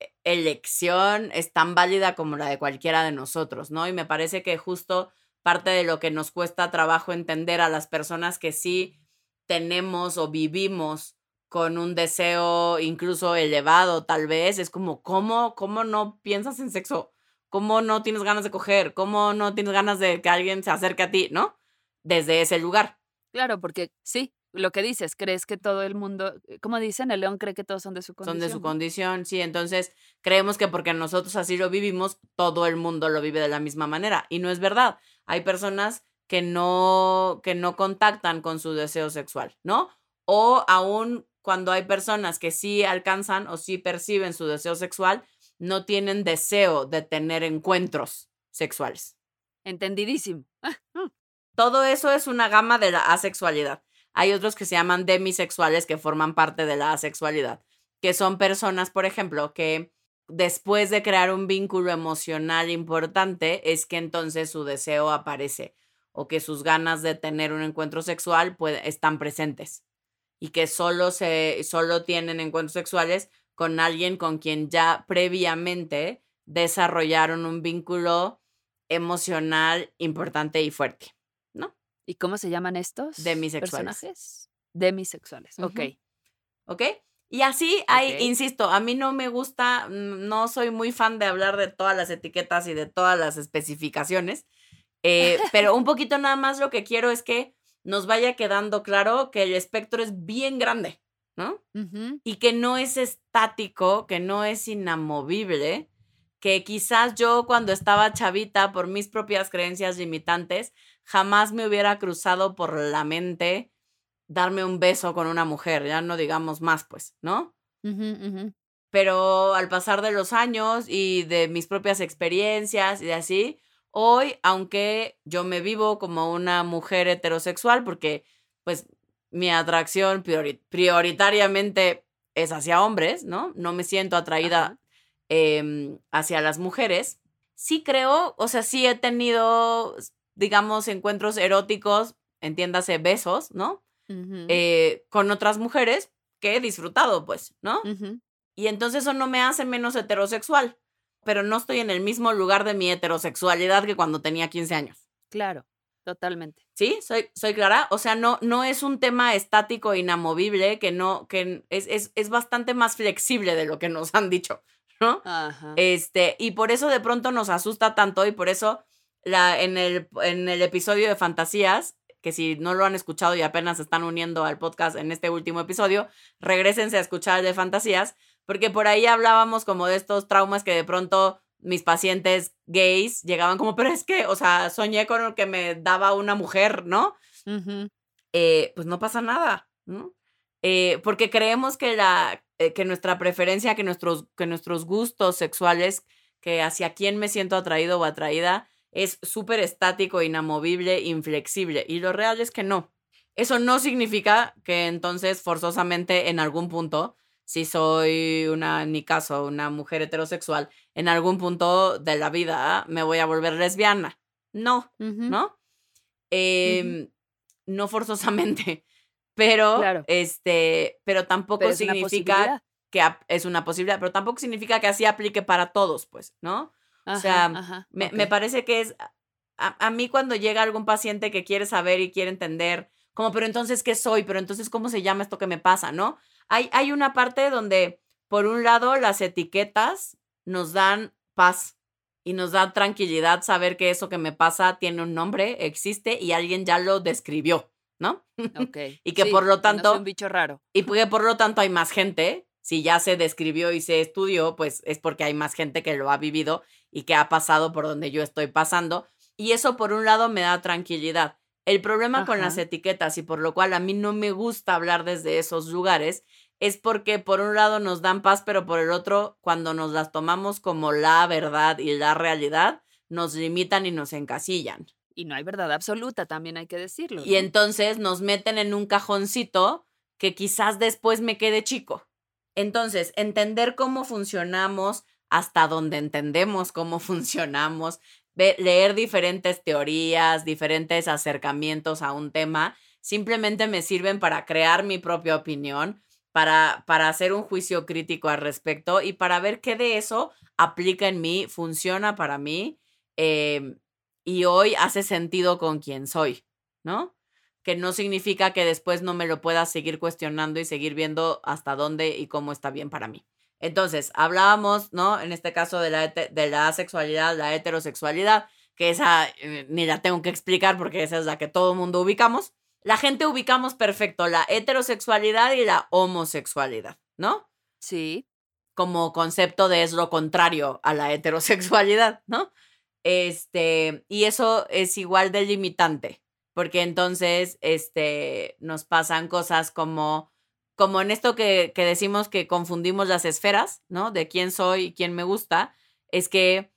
e, 0.00 0.12
elección 0.24 1.30
es 1.32 1.52
tan 1.52 1.74
válida 1.74 2.14
como 2.14 2.36
la 2.36 2.48
de 2.48 2.58
cualquiera 2.58 3.04
de 3.04 3.12
nosotros, 3.12 3.70
¿no? 3.70 3.88
Y 3.88 3.92
me 3.92 4.06
parece 4.06 4.42
que 4.42 4.58
justo 4.58 5.12
parte 5.42 5.70
de 5.70 5.84
lo 5.84 5.98
que 6.00 6.10
nos 6.10 6.30
cuesta 6.30 6.70
trabajo 6.70 7.12
entender 7.12 7.60
a 7.60 7.68
las 7.68 7.86
personas 7.88 8.38
que 8.38 8.52
sí 8.52 8.98
tenemos 9.46 10.18
o 10.18 10.28
vivimos 10.30 11.16
con 11.48 11.78
un 11.78 11.94
deseo 11.94 12.78
incluso 12.78 13.34
elevado, 13.34 14.04
tal 14.04 14.26
vez, 14.26 14.58
es 14.58 14.70
como, 14.70 15.02
¿cómo, 15.02 15.54
cómo 15.54 15.84
no 15.84 16.20
piensas 16.22 16.60
en 16.60 16.70
sexo? 16.70 17.12
¿Cómo 17.48 17.80
no 17.80 18.02
tienes 18.02 18.22
ganas 18.22 18.44
de 18.44 18.50
coger? 18.50 18.92
¿Cómo 18.94 19.32
no 19.32 19.54
tienes 19.54 19.72
ganas 19.72 19.98
de 19.98 20.20
que 20.20 20.28
alguien 20.28 20.62
se 20.62 20.70
acerque 20.70 21.04
a 21.04 21.10
ti? 21.10 21.28
¿No? 21.32 21.58
Desde 22.04 22.42
ese 22.42 22.58
lugar. 22.58 22.98
Claro, 23.32 23.60
porque 23.60 23.90
sí, 24.02 24.34
lo 24.58 24.70
que 24.70 24.82
dices, 24.82 25.14
crees 25.16 25.46
que 25.46 25.56
todo 25.56 25.82
el 25.82 25.94
mundo, 25.94 26.34
como 26.60 26.78
dicen, 26.78 27.10
el 27.10 27.20
león 27.20 27.38
cree 27.38 27.54
que 27.54 27.64
todos 27.64 27.82
son 27.82 27.94
de 27.94 28.02
su 28.02 28.14
condición. 28.14 28.40
Son 28.40 28.48
de 28.48 28.52
su 28.52 28.60
condición, 28.60 29.24
sí. 29.24 29.40
Entonces 29.40 29.92
creemos 30.20 30.58
que 30.58 30.68
porque 30.68 30.92
nosotros 30.92 31.36
así 31.36 31.56
lo 31.56 31.70
vivimos, 31.70 32.18
todo 32.36 32.66
el 32.66 32.76
mundo 32.76 33.08
lo 33.08 33.20
vive 33.20 33.40
de 33.40 33.48
la 33.48 33.60
misma 33.60 33.86
manera. 33.86 34.26
Y 34.28 34.38
no 34.38 34.50
es 34.50 34.58
verdad. 34.58 34.98
Hay 35.26 35.42
personas 35.42 36.04
que 36.26 36.42
no, 36.42 37.40
que 37.42 37.54
no 37.54 37.76
contactan 37.76 38.42
con 38.42 38.60
su 38.60 38.74
deseo 38.74 39.10
sexual, 39.10 39.56
¿no? 39.62 39.88
O 40.24 40.64
aún 40.68 41.26
cuando 41.42 41.72
hay 41.72 41.84
personas 41.84 42.38
que 42.38 42.50
sí 42.50 42.84
alcanzan 42.84 43.46
o 43.48 43.56
sí 43.56 43.78
perciben 43.78 44.34
su 44.34 44.46
deseo 44.46 44.74
sexual, 44.74 45.24
no 45.58 45.86
tienen 45.86 46.24
deseo 46.24 46.84
de 46.84 47.02
tener 47.02 47.42
encuentros 47.42 48.28
sexuales. 48.50 49.16
Entendidísimo. 49.64 50.44
Todo 51.56 51.84
eso 51.84 52.12
es 52.12 52.26
una 52.26 52.48
gama 52.48 52.78
de 52.78 52.90
la 52.90 53.00
asexualidad. 53.12 53.82
Hay 54.18 54.32
otros 54.32 54.56
que 54.56 54.64
se 54.64 54.74
llaman 54.74 55.06
demisexuales 55.06 55.86
que 55.86 55.96
forman 55.96 56.34
parte 56.34 56.66
de 56.66 56.74
la 56.74 56.92
asexualidad, 56.92 57.62
que 58.02 58.14
son 58.14 58.36
personas, 58.36 58.90
por 58.90 59.06
ejemplo, 59.06 59.54
que 59.54 59.92
después 60.26 60.90
de 60.90 61.04
crear 61.04 61.32
un 61.32 61.46
vínculo 61.46 61.92
emocional 61.92 62.68
importante, 62.68 63.72
es 63.72 63.86
que 63.86 63.96
entonces 63.96 64.50
su 64.50 64.64
deseo 64.64 65.12
aparece 65.12 65.76
o 66.10 66.26
que 66.26 66.40
sus 66.40 66.64
ganas 66.64 67.00
de 67.02 67.14
tener 67.14 67.52
un 67.52 67.62
encuentro 67.62 68.02
sexual 68.02 68.56
están 68.82 69.20
presentes 69.20 69.84
y 70.40 70.48
que 70.48 70.66
solo, 70.66 71.12
se, 71.12 71.62
solo 71.62 72.02
tienen 72.02 72.40
encuentros 72.40 72.72
sexuales 72.72 73.30
con 73.54 73.78
alguien 73.78 74.16
con 74.16 74.38
quien 74.38 74.68
ya 74.68 75.04
previamente 75.06 76.24
desarrollaron 76.44 77.46
un 77.46 77.62
vínculo 77.62 78.40
emocional 78.88 79.94
importante 79.96 80.60
y 80.60 80.72
fuerte. 80.72 81.17
¿Y 82.08 82.14
cómo 82.14 82.38
se 82.38 82.48
llaman 82.48 82.76
estos 82.76 83.22
Demisexuales. 83.22 83.70
personajes? 83.70 84.50
Demisexuales, 84.72 85.58
ok. 85.58 85.80
¿Ok? 86.64 86.82
Y 87.28 87.42
así 87.42 87.84
hay, 87.86 88.22
insisto, 88.22 88.70
a 88.70 88.80
mí 88.80 88.94
no 88.94 89.12
me 89.12 89.28
gusta, 89.28 89.88
no 89.90 90.48
soy 90.48 90.70
muy 90.70 90.90
fan 90.90 91.18
de 91.18 91.26
hablar 91.26 91.58
de 91.58 91.68
todas 91.68 91.94
las 91.94 92.08
etiquetas 92.08 92.66
y 92.66 92.72
de 92.72 92.86
todas 92.86 93.18
las 93.18 93.36
especificaciones, 93.36 94.46
eh, 95.02 95.38
pero 95.52 95.74
un 95.74 95.84
poquito 95.84 96.16
nada 96.16 96.36
más 96.36 96.58
lo 96.58 96.70
que 96.70 96.82
quiero 96.82 97.10
es 97.10 97.22
que 97.22 97.54
nos 97.84 98.06
vaya 98.06 98.36
quedando 98.36 98.82
claro 98.82 99.30
que 99.30 99.42
el 99.42 99.52
espectro 99.52 100.02
es 100.02 100.24
bien 100.24 100.58
grande, 100.58 101.02
¿no? 101.36 101.62
Y 102.24 102.36
que 102.36 102.54
no 102.54 102.78
es 102.78 102.96
estático, 102.96 104.06
que 104.06 104.18
no 104.18 104.46
es 104.46 104.66
inamovible, 104.66 105.90
que 106.40 106.62
quizás 106.64 107.14
yo 107.14 107.44
cuando 107.46 107.72
estaba 107.72 108.12
chavita, 108.12 108.72
por 108.72 108.86
mis 108.86 109.08
propias 109.08 109.50
creencias 109.50 109.98
limitantes, 109.98 110.72
jamás 111.04 111.52
me 111.52 111.66
hubiera 111.66 111.98
cruzado 111.98 112.54
por 112.54 112.78
la 112.78 113.04
mente 113.04 113.72
darme 114.28 114.64
un 114.64 114.78
beso 114.78 115.14
con 115.14 115.26
una 115.26 115.44
mujer, 115.44 115.86
ya 115.86 116.00
no 116.02 116.16
digamos 116.16 116.60
más, 116.60 116.84
pues, 116.84 117.14
¿no? 117.22 117.54
Pero 118.90 119.54
al 119.54 119.68
pasar 119.68 120.00
de 120.02 120.12
los 120.12 120.32
años 120.32 120.86
y 120.88 121.24
de 121.24 121.48
mis 121.48 121.66
propias 121.66 122.00
experiencias 122.00 123.02
y 123.02 123.10
así, 123.10 123.58
hoy, 123.90 124.36
aunque 124.42 125.18
yo 125.24 125.44
me 125.44 125.60
vivo 125.60 125.98
como 125.98 126.32
una 126.32 126.62
mujer 126.62 127.08
heterosexual, 127.08 127.84
porque 127.84 128.24
pues 128.64 128.86
mi 129.30 129.50
atracción 129.50 130.22
prioritariamente 130.22 132.04
es 132.34 132.52
hacia 132.52 132.82
hombres, 132.82 133.24
¿no? 133.24 133.52
No 133.56 133.72
me 133.72 133.84
siento 133.84 134.16
atraída 134.16 134.78
Em, 135.30 135.98
hacia 136.10 136.40
las 136.40 136.58
mujeres, 136.58 137.20
sí 137.54 137.82
creo, 137.82 138.34
o 138.38 138.48
sea, 138.48 138.62
sí 138.62 138.86
he 138.86 138.94
tenido, 138.94 139.94
digamos, 140.34 140.88
encuentros 140.88 141.36
eróticos, 141.36 142.14
entiéndase, 142.40 142.96
besos, 142.98 143.52
¿no? 143.52 143.84
Eh, 144.08 145.04
con 145.10 145.30
otras 145.30 145.58
mujeres 145.58 146.10
que 146.40 146.56
he 146.56 146.60
disfrutado, 146.60 147.26
pues, 147.26 147.54
¿no? 147.60 147.82
Y 148.56 148.68
entonces 148.68 149.02
eso 149.02 149.12
no 149.12 149.26
me 149.26 149.42
hace 149.42 149.66
menos 149.66 149.96
heterosexual, 149.96 150.78
pero 151.24 151.42
no 151.42 151.58
estoy 151.58 151.80
en 151.80 151.90
el 151.90 152.00
mismo 152.00 152.32
lugar 152.32 152.64
de 152.64 152.72
mi 152.72 152.90
heterosexualidad 152.90 153.84
que 153.84 153.96
cuando 153.96 154.22
tenía 154.22 154.48
15 154.48 154.74
años. 154.74 155.08
Claro, 155.28 155.66
totalmente. 156.04 156.62
¿Sí? 156.74 156.98
¿Soy, 157.02 157.28
soy 157.34 157.52
clara? 157.52 157.86
O 157.90 157.98
sea, 157.98 158.14
no, 158.14 158.38
no 158.40 158.64
es 158.64 158.82
un 158.82 158.98
tema 158.98 159.34
estático, 159.34 159.94
inamovible, 159.94 160.78
que 160.78 160.90
no, 160.90 161.28
que 161.28 161.66
es, 161.68 161.86
es, 161.86 162.12
es 162.14 162.30
bastante 162.30 162.72
más 162.72 162.96
flexible 162.96 163.54
de 163.54 163.66
lo 163.66 163.78
que 163.78 163.90
nos 163.90 164.14
han 164.14 164.30
dicho. 164.30 164.62
¿No? 165.00 165.22
Este, 165.76 166.36
y 166.38 166.52
por 166.52 166.70
eso 166.70 166.88
de 166.88 167.00
pronto 167.00 167.32
nos 167.32 167.48
asusta 167.48 167.94
tanto 167.94 168.26
y 168.26 168.32
por 168.32 168.48
eso 168.48 168.84
la, 169.24 169.60
en, 169.60 169.78
el, 169.78 170.08
en 170.22 170.48
el 170.48 170.62
episodio 170.62 171.08
de 171.08 171.16
Fantasías, 171.16 171.96
que 172.20 172.32
si 172.32 172.56
no 172.56 172.74
lo 172.74 172.84
han 172.84 172.94
escuchado 172.94 173.34
y 173.34 173.42
apenas 173.42 173.76
se 173.76 173.84
están 173.84 174.02
uniendo 174.02 174.44
al 174.44 174.58
podcast 174.58 174.96
en 174.96 175.12
este 175.12 175.30
último 175.30 175.60
episodio, 175.60 176.08
regresense 176.40 176.96
a 176.96 177.00
escuchar 177.00 177.40
el 177.40 177.44
de 177.44 177.54
Fantasías, 177.54 178.16
porque 178.46 178.70
por 178.70 178.88
ahí 178.88 179.06
hablábamos 179.06 179.64
como 179.64 179.86
de 179.86 179.96
estos 179.96 180.26
traumas 180.26 180.64
que 180.64 180.74
de 180.74 180.84
pronto 180.84 181.40
mis 181.60 181.82
pacientes 181.82 182.54
gays 182.66 183.22
llegaban 183.22 183.58
como, 183.58 183.74
pero 183.76 183.90
es 183.90 184.04
que, 184.04 184.26
o 184.26 184.36
sea, 184.36 184.70
soñé 184.70 185.06
con 185.06 185.22
lo 185.22 185.34
que 185.34 185.46
me 185.46 185.74
daba 185.74 186.14
una 186.14 186.34
mujer, 186.34 186.86
¿no? 186.86 187.14
Eh, 188.32 188.72
pues 188.74 188.86
no 188.86 188.98
pasa 188.98 189.20
nada, 189.20 189.68
¿no? 189.86 190.14
Eh, 190.62 191.00
porque 191.02 191.30
creemos 191.30 191.76
que, 191.76 191.96
la, 191.96 192.42
eh, 192.58 192.72
que 192.72 192.84
nuestra 192.84 193.18
preferencia, 193.18 193.74
que 193.74 193.84
nuestros, 193.84 194.26
que 194.36 194.46
nuestros 194.46 194.84
gustos 194.84 195.36
sexuales, 195.36 196.04
que 196.40 196.62
hacia 196.62 196.94
quién 196.94 197.16
me 197.16 197.28
siento 197.28 197.56
atraído 197.56 198.00
o 198.00 198.04
atraída, 198.04 198.68
es 198.90 199.18
súper 199.22 199.60
estático, 199.60 200.22
inamovible, 200.22 201.00
inflexible. 201.00 201.84
Y 201.88 202.00
lo 202.00 202.12
real 202.12 202.40
es 202.40 202.50
que 202.50 202.62
no. 202.62 202.92
Eso 203.36 203.58
no 203.60 203.78
significa 203.78 204.54
que 204.64 204.88
entonces 204.88 205.42
forzosamente 205.42 206.28
en 206.28 206.40
algún 206.40 206.68
punto, 206.68 207.16
si 207.44 207.64
soy 207.64 208.48
una, 208.48 208.82
en 208.82 208.90
mi 208.90 209.04
caso, 209.04 209.46
una 209.46 209.70
mujer 209.70 210.02
heterosexual, 210.02 210.68
en 210.94 211.06
algún 211.06 211.38
punto 211.38 211.98
de 211.98 212.18
la 212.18 212.30
vida 212.30 212.84
me 212.88 213.04
voy 213.04 213.18
a 213.18 213.26
volver 213.26 213.52
lesbiana. 213.52 214.18
No, 214.52 214.92
¿no? 214.98 215.60
Em, 216.30 217.10
no 217.66 217.86
forzosamente 217.86 218.84
pero 219.38 220.04
este, 220.08 220.98
pero 221.04 221.28
tampoco 221.28 221.72
significa 221.72 222.60
que 222.90 223.00
es 223.28 223.44
una 223.44 223.64
posibilidad, 223.64 224.00
pero 224.00 224.10
tampoco 224.10 224.40
significa 224.40 224.80
que 224.80 224.88
así 224.88 225.04
aplique 225.04 225.42
para 225.42 225.66
todos, 225.66 226.06
pues, 226.06 226.34
¿no? 226.40 226.72
o 227.06 227.16
sea, 227.16 227.86
me, 227.90 228.26
parece 228.26 228.64
que 228.64 228.80
es, 228.80 228.96
a, 229.56 229.90
mí 229.90 230.08
cuando 230.08 230.34
llega 230.34 230.62
algún 230.62 230.84
paciente 230.84 231.30
que 231.30 231.44
quiere 231.44 231.66
saber 231.66 232.00
y 232.00 232.10
quiere 232.10 232.30
entender, 232.30 232.90
como, 233.14 233.30
pero 233.30 233.46
entonces, 233.46 233.84
¿qué 233.84 233.94
soy? 233.94 234.24
Pero 234.24 234.40
entonces, 234.40 234.68
¿cómo 234.68 234.88
se 234.88 235.02
llama 235.02 235.22
esto 235.22 235.38
que 235.38 235.46
me 235.46 235.58
pasa? 235.58 235.92
¿No? 235.92 236.18
Hay, 236.48 236.68
hay 236.72 236.90
una 236.90 237.12
parte 237.12 237.48
donde, 237.50 238.00
por 238.26 238.46
un 238.46 238.64
lado, 238.64 238.96
las 238.96 239.20
etiquetas 239.20 240.18
nos 240.44 240.72
dan 240.72 241.14
paz 241.34 241.78
y 242.24 242.32
nos 242.32 242.52
da 242.52 242.72
tranquilidad 242.72 243.42
saber 243.42 243.76
que 243.76 243.90
eso 243.90 244.08
que 244.08 244.18
me 244.18 244.32
pasa 244.32 244.78
tiene 244.78 245.02
un 245.02 245.14
nombre, 245.14 245.64
existe 245.66 246.18
y 246.20 246.32
alguien 246.32 246.66
ya 246.66 246.80
lo 246.80 247.00
describió. 247.00 247.70
¿No? 247.98 248.24
Ok. 248.68 248.76
y 249.04 249.12
que 249.12 249.26
por 249.26 249.44
lo 249.44 249.60
tanto... 249.60 249.92
es 249.92 249.98
un 249.98 250.04
bicho 250.04 250.28
raro. 250.28 250.62
Y 250.72 250.84
que 250.84 251.06
por 251.06 251.24
lo 251.24 251.36
tanto 251.36 251.60
hay 251.60 251.68
más 251.68 251.90
gente. 251.90 252.46
Si 252.60 252.82
ya 252.82 253.00
se 253.00 253.16
describió 253.16 253.72
y 253.72 253.80
se 253.80 254.00
estudió, 254.00 254.54
pues 254.54 254.82
es 254.84 254.98
porque 254.98 255.24
hay 255.24 255.32
más 255.32 255.54
gente 255.54 255.82
que 255.82 255.96
lo 255.96 256.10
ha 256.10 256.18
vivido 256.18 256.62
y 256.90 257.04
que 257.04 257.14
ha 257.14 257.28
pasado 257.30 257.72
por 257.72 257.86
donde 257.86 258.10
yo 258.10 258.22
estoy 258.22 258.46
pasando. 258.48 259.06
Y 259.36 259.52
eso 259.52 259.76
por 259.76 259.92
un 259.92 260.04
lado 260.04 260.28
me 260.28 260.42
da 260.42 260.60
tranquilidad. 260.60 261.38
El 261.64 261.80
problema 261.80 262.26
con 262.26 262.40
las 262.40 262.56
etiquetas 262.58 263.18
y 263.18 263.22
por 263.22 263.40
lo 263.40 263.54
cual 263.54 263.72
a 263.74 263.78
mí 263.78 263.94
no 263.94 264.12
me 264.12 264.32
gusta 264.32 264.74
hablar 264.74 265.04
desde 265.04 265.38
esos 265.38 265.66
lugares 265.66 266.24
es 266.60 266.76
porque 266.76 267.18
por 267.18 267.40
un 267.40 267.54
lado 267.54 267.78
nos 267.78 268.02
dan 268.02 268.22
paz, 268.22 268.42
pero 268.44 268.66
por 268.66 268.80
el 268.80 268.90
otro, 268.90 269.38
cuando 269.40 269.74
nos 269.74 269.92
las 269.92 270.10
tomamos 270.10 270.60
como 270.60 270.92
la 270.92 271.26
verdad 271.26 271.78
y 271.78 271.96
la 271.96 272.14
realidad, 272.14 272.82
nos 273.08 273.34
limitan 273.34 273.86
y 273.86 273.90
nos 273.90 274.12
encasillan 274.12 274.86
y 275.18 275.24
no 275.24 275.34
hay 275.34 275.42
verdad 275.42 275.72
absoluta, 275.72 276.26
también 276.26 276.56
hay 276.56 276.68
que 276.68 276.76
decirlo. 276.76 277.24
Y 277.24 277.34
entonces 277.34 277.98
nos 277.98 278.20
meten 278.20 278.56
en 278.56 278.72
un 278.72 278.86
cajoncito 278.86 279.84
que 280.16 280.36
quizás 280.36 280.78
después 280.78 281.20
me 281.20 281.36
quede 281.36 281.64
chico. 281.64 282.06
Entonces, 282.54 283.12
entender 283.16 283.74
cómo 283.74 284.04
funcionamos, 284.04 285.02
hasta 285.28 285.66
donde 285.66 285.96
entendemos 285.96 286.70
cómo 286.70 287.00
funcionamos, 287.00 287.98
leer 288.36 288.94
diferentes 288.94 289.64
teorías, 289.64 290.44
diferentes 290.44 291.08
acercamientos 291.08 292.00
a 292.00 292.12
un 292.12 292.30
tema, 292.30 292.76
simplemente 293.00 293.66
me 293.66 293.82
sirven 293.82 294.20
para 294.20 294.46
crear 294.46 294.84
mi 294.84 294.98
propia 294.98 295.34
opinión, 295.34 296.00
para, 296.30 296.84
para 296.86 297.08
hacer 297.08 297.32
un 297.32 297.42
juicio 297.42 297.86
crítico 297.86 298.28
al 298.28 298.38
respecto 298.38 299.02
y 299.02 299.14
para 299.14 299.40
ver 299.40 299.60
qué 299.60 299.74
de 299.74 299.96
eso 299.96 300.30
aplica 300.56 301.08
en 301.08 301.20
mí, 301.20 301.46
funciona 301.48 302.14
para 302.14 302.38
mí. 302.38 302.78
Eh, 303.16 303.74
y 304.28 304.44
hoy 304.44 304.74
hace 304.74 305.02
sentido 305.02 305.56
con 305.56 305.78
quien 305.78 306.06
soy, 306.06 306.44
¿no? 306.84 307.16
Que 307.62 307.76
no 307.76 307.92
significa 307.92 308.52
que 308.52 308.66
después 308.66 309.00
no 309.00 309.14
me 309.14 309.26
lo 309.26 309.40
pueda 309.40 309.64
seguir 309.64 309.98
cuestionando 309.98 310.60
y 310.60 310.66
seguir 310.66 310.92
viendo 310.92 311.40
hasta 311.44 311.76
dónde 311.76 312.10
y 312.10 312.26
cómo 312.26 312.52
está 312.52 312.70
bien 312.70 312.90
para 312.90 313.08
mí. 313.08 313.24
Entonces, 313.58 314.12
hablábamos, 314.14 314.92
¿no? 314.92 315.18
En 315.18 315.32
este 315.32 315.54
caso 315.54 315.80
de 315.80 315.88
la, 315.88 316.08
de 316.08 316.50
la 316.50 316.68
asexualidad, 316.68 317.38
la 317.38 317.54
heterosexualidad, 317.54 318.50
que 318.76 318.90
esa 318.90 319.26
eh, 319.40 319.66
ni 319.70 319.86
la 319.86 320.02
tengo 320.02 320.20
que 320.20 320.28
explicar 320.28 320.76
porque 320.76 321.02
esa 321.02 321.16
es 321.16 321.24
la 321.24 321.38
que 321.38 321.48
todo 321.48 321.74
mundo 321.74 322.02
ubicamos. 322.02 322.52
La 322.82 322.98
gente 322.98 323.26
ubicamos 323.26 323.72
perfecto 323.72 324.28
la 324.28 324.44
heterosexualidad 324.50 325.52
y 325.52 325.64
la 325.64 325.88
homosexualidad, 325.90 326.98
¿no? 327.16 327.48
Sí. 327.78 328.28
Como 328.74 329.14
concepto 329.14 329.70
de 329.70 329.84
es 329.84 329.94
lo 329.94 330.10
contrario 330.10 330.80
a 330.82 330.92
la 330.92 331.14
heterosexualidad, 331.14 332.22
¿no? 332.26 332.52
Este, 333.04 334.04
y 334.08 334.24
eso 334.24 334.68
es 334.70 334.98
igual 334.98 335.32
de 335.32 335.42
limitante, 335.42 336.22
porque 336.54 336.82
entonces 336.82 337.58
este, 337.60 338.56
nos 338.60 338.84
pasan 338.84 339.28
cosas 339.28 339.70
como, 339.70 340.32
como 340.76 341.00
en 341.00 341.10
esto 341.10 341.34
que, 341.34 341.72
que 341.74 341.84
decimos 341.84 342.28
que 342.28 342.46
confundimos 342.48 343.08
las 343.08 343.24
esferas, 343.24 343.82
¿no? 343.88 344.10
De 344.10 344.28
quién 344.28 344.50
soy 344.50 344.84
y 344.86 344.94
quién 344.94 345.14
me 345.14 345.22
gusta, 345.24 345.74
es 346.10 346.28
que 346.28 346.72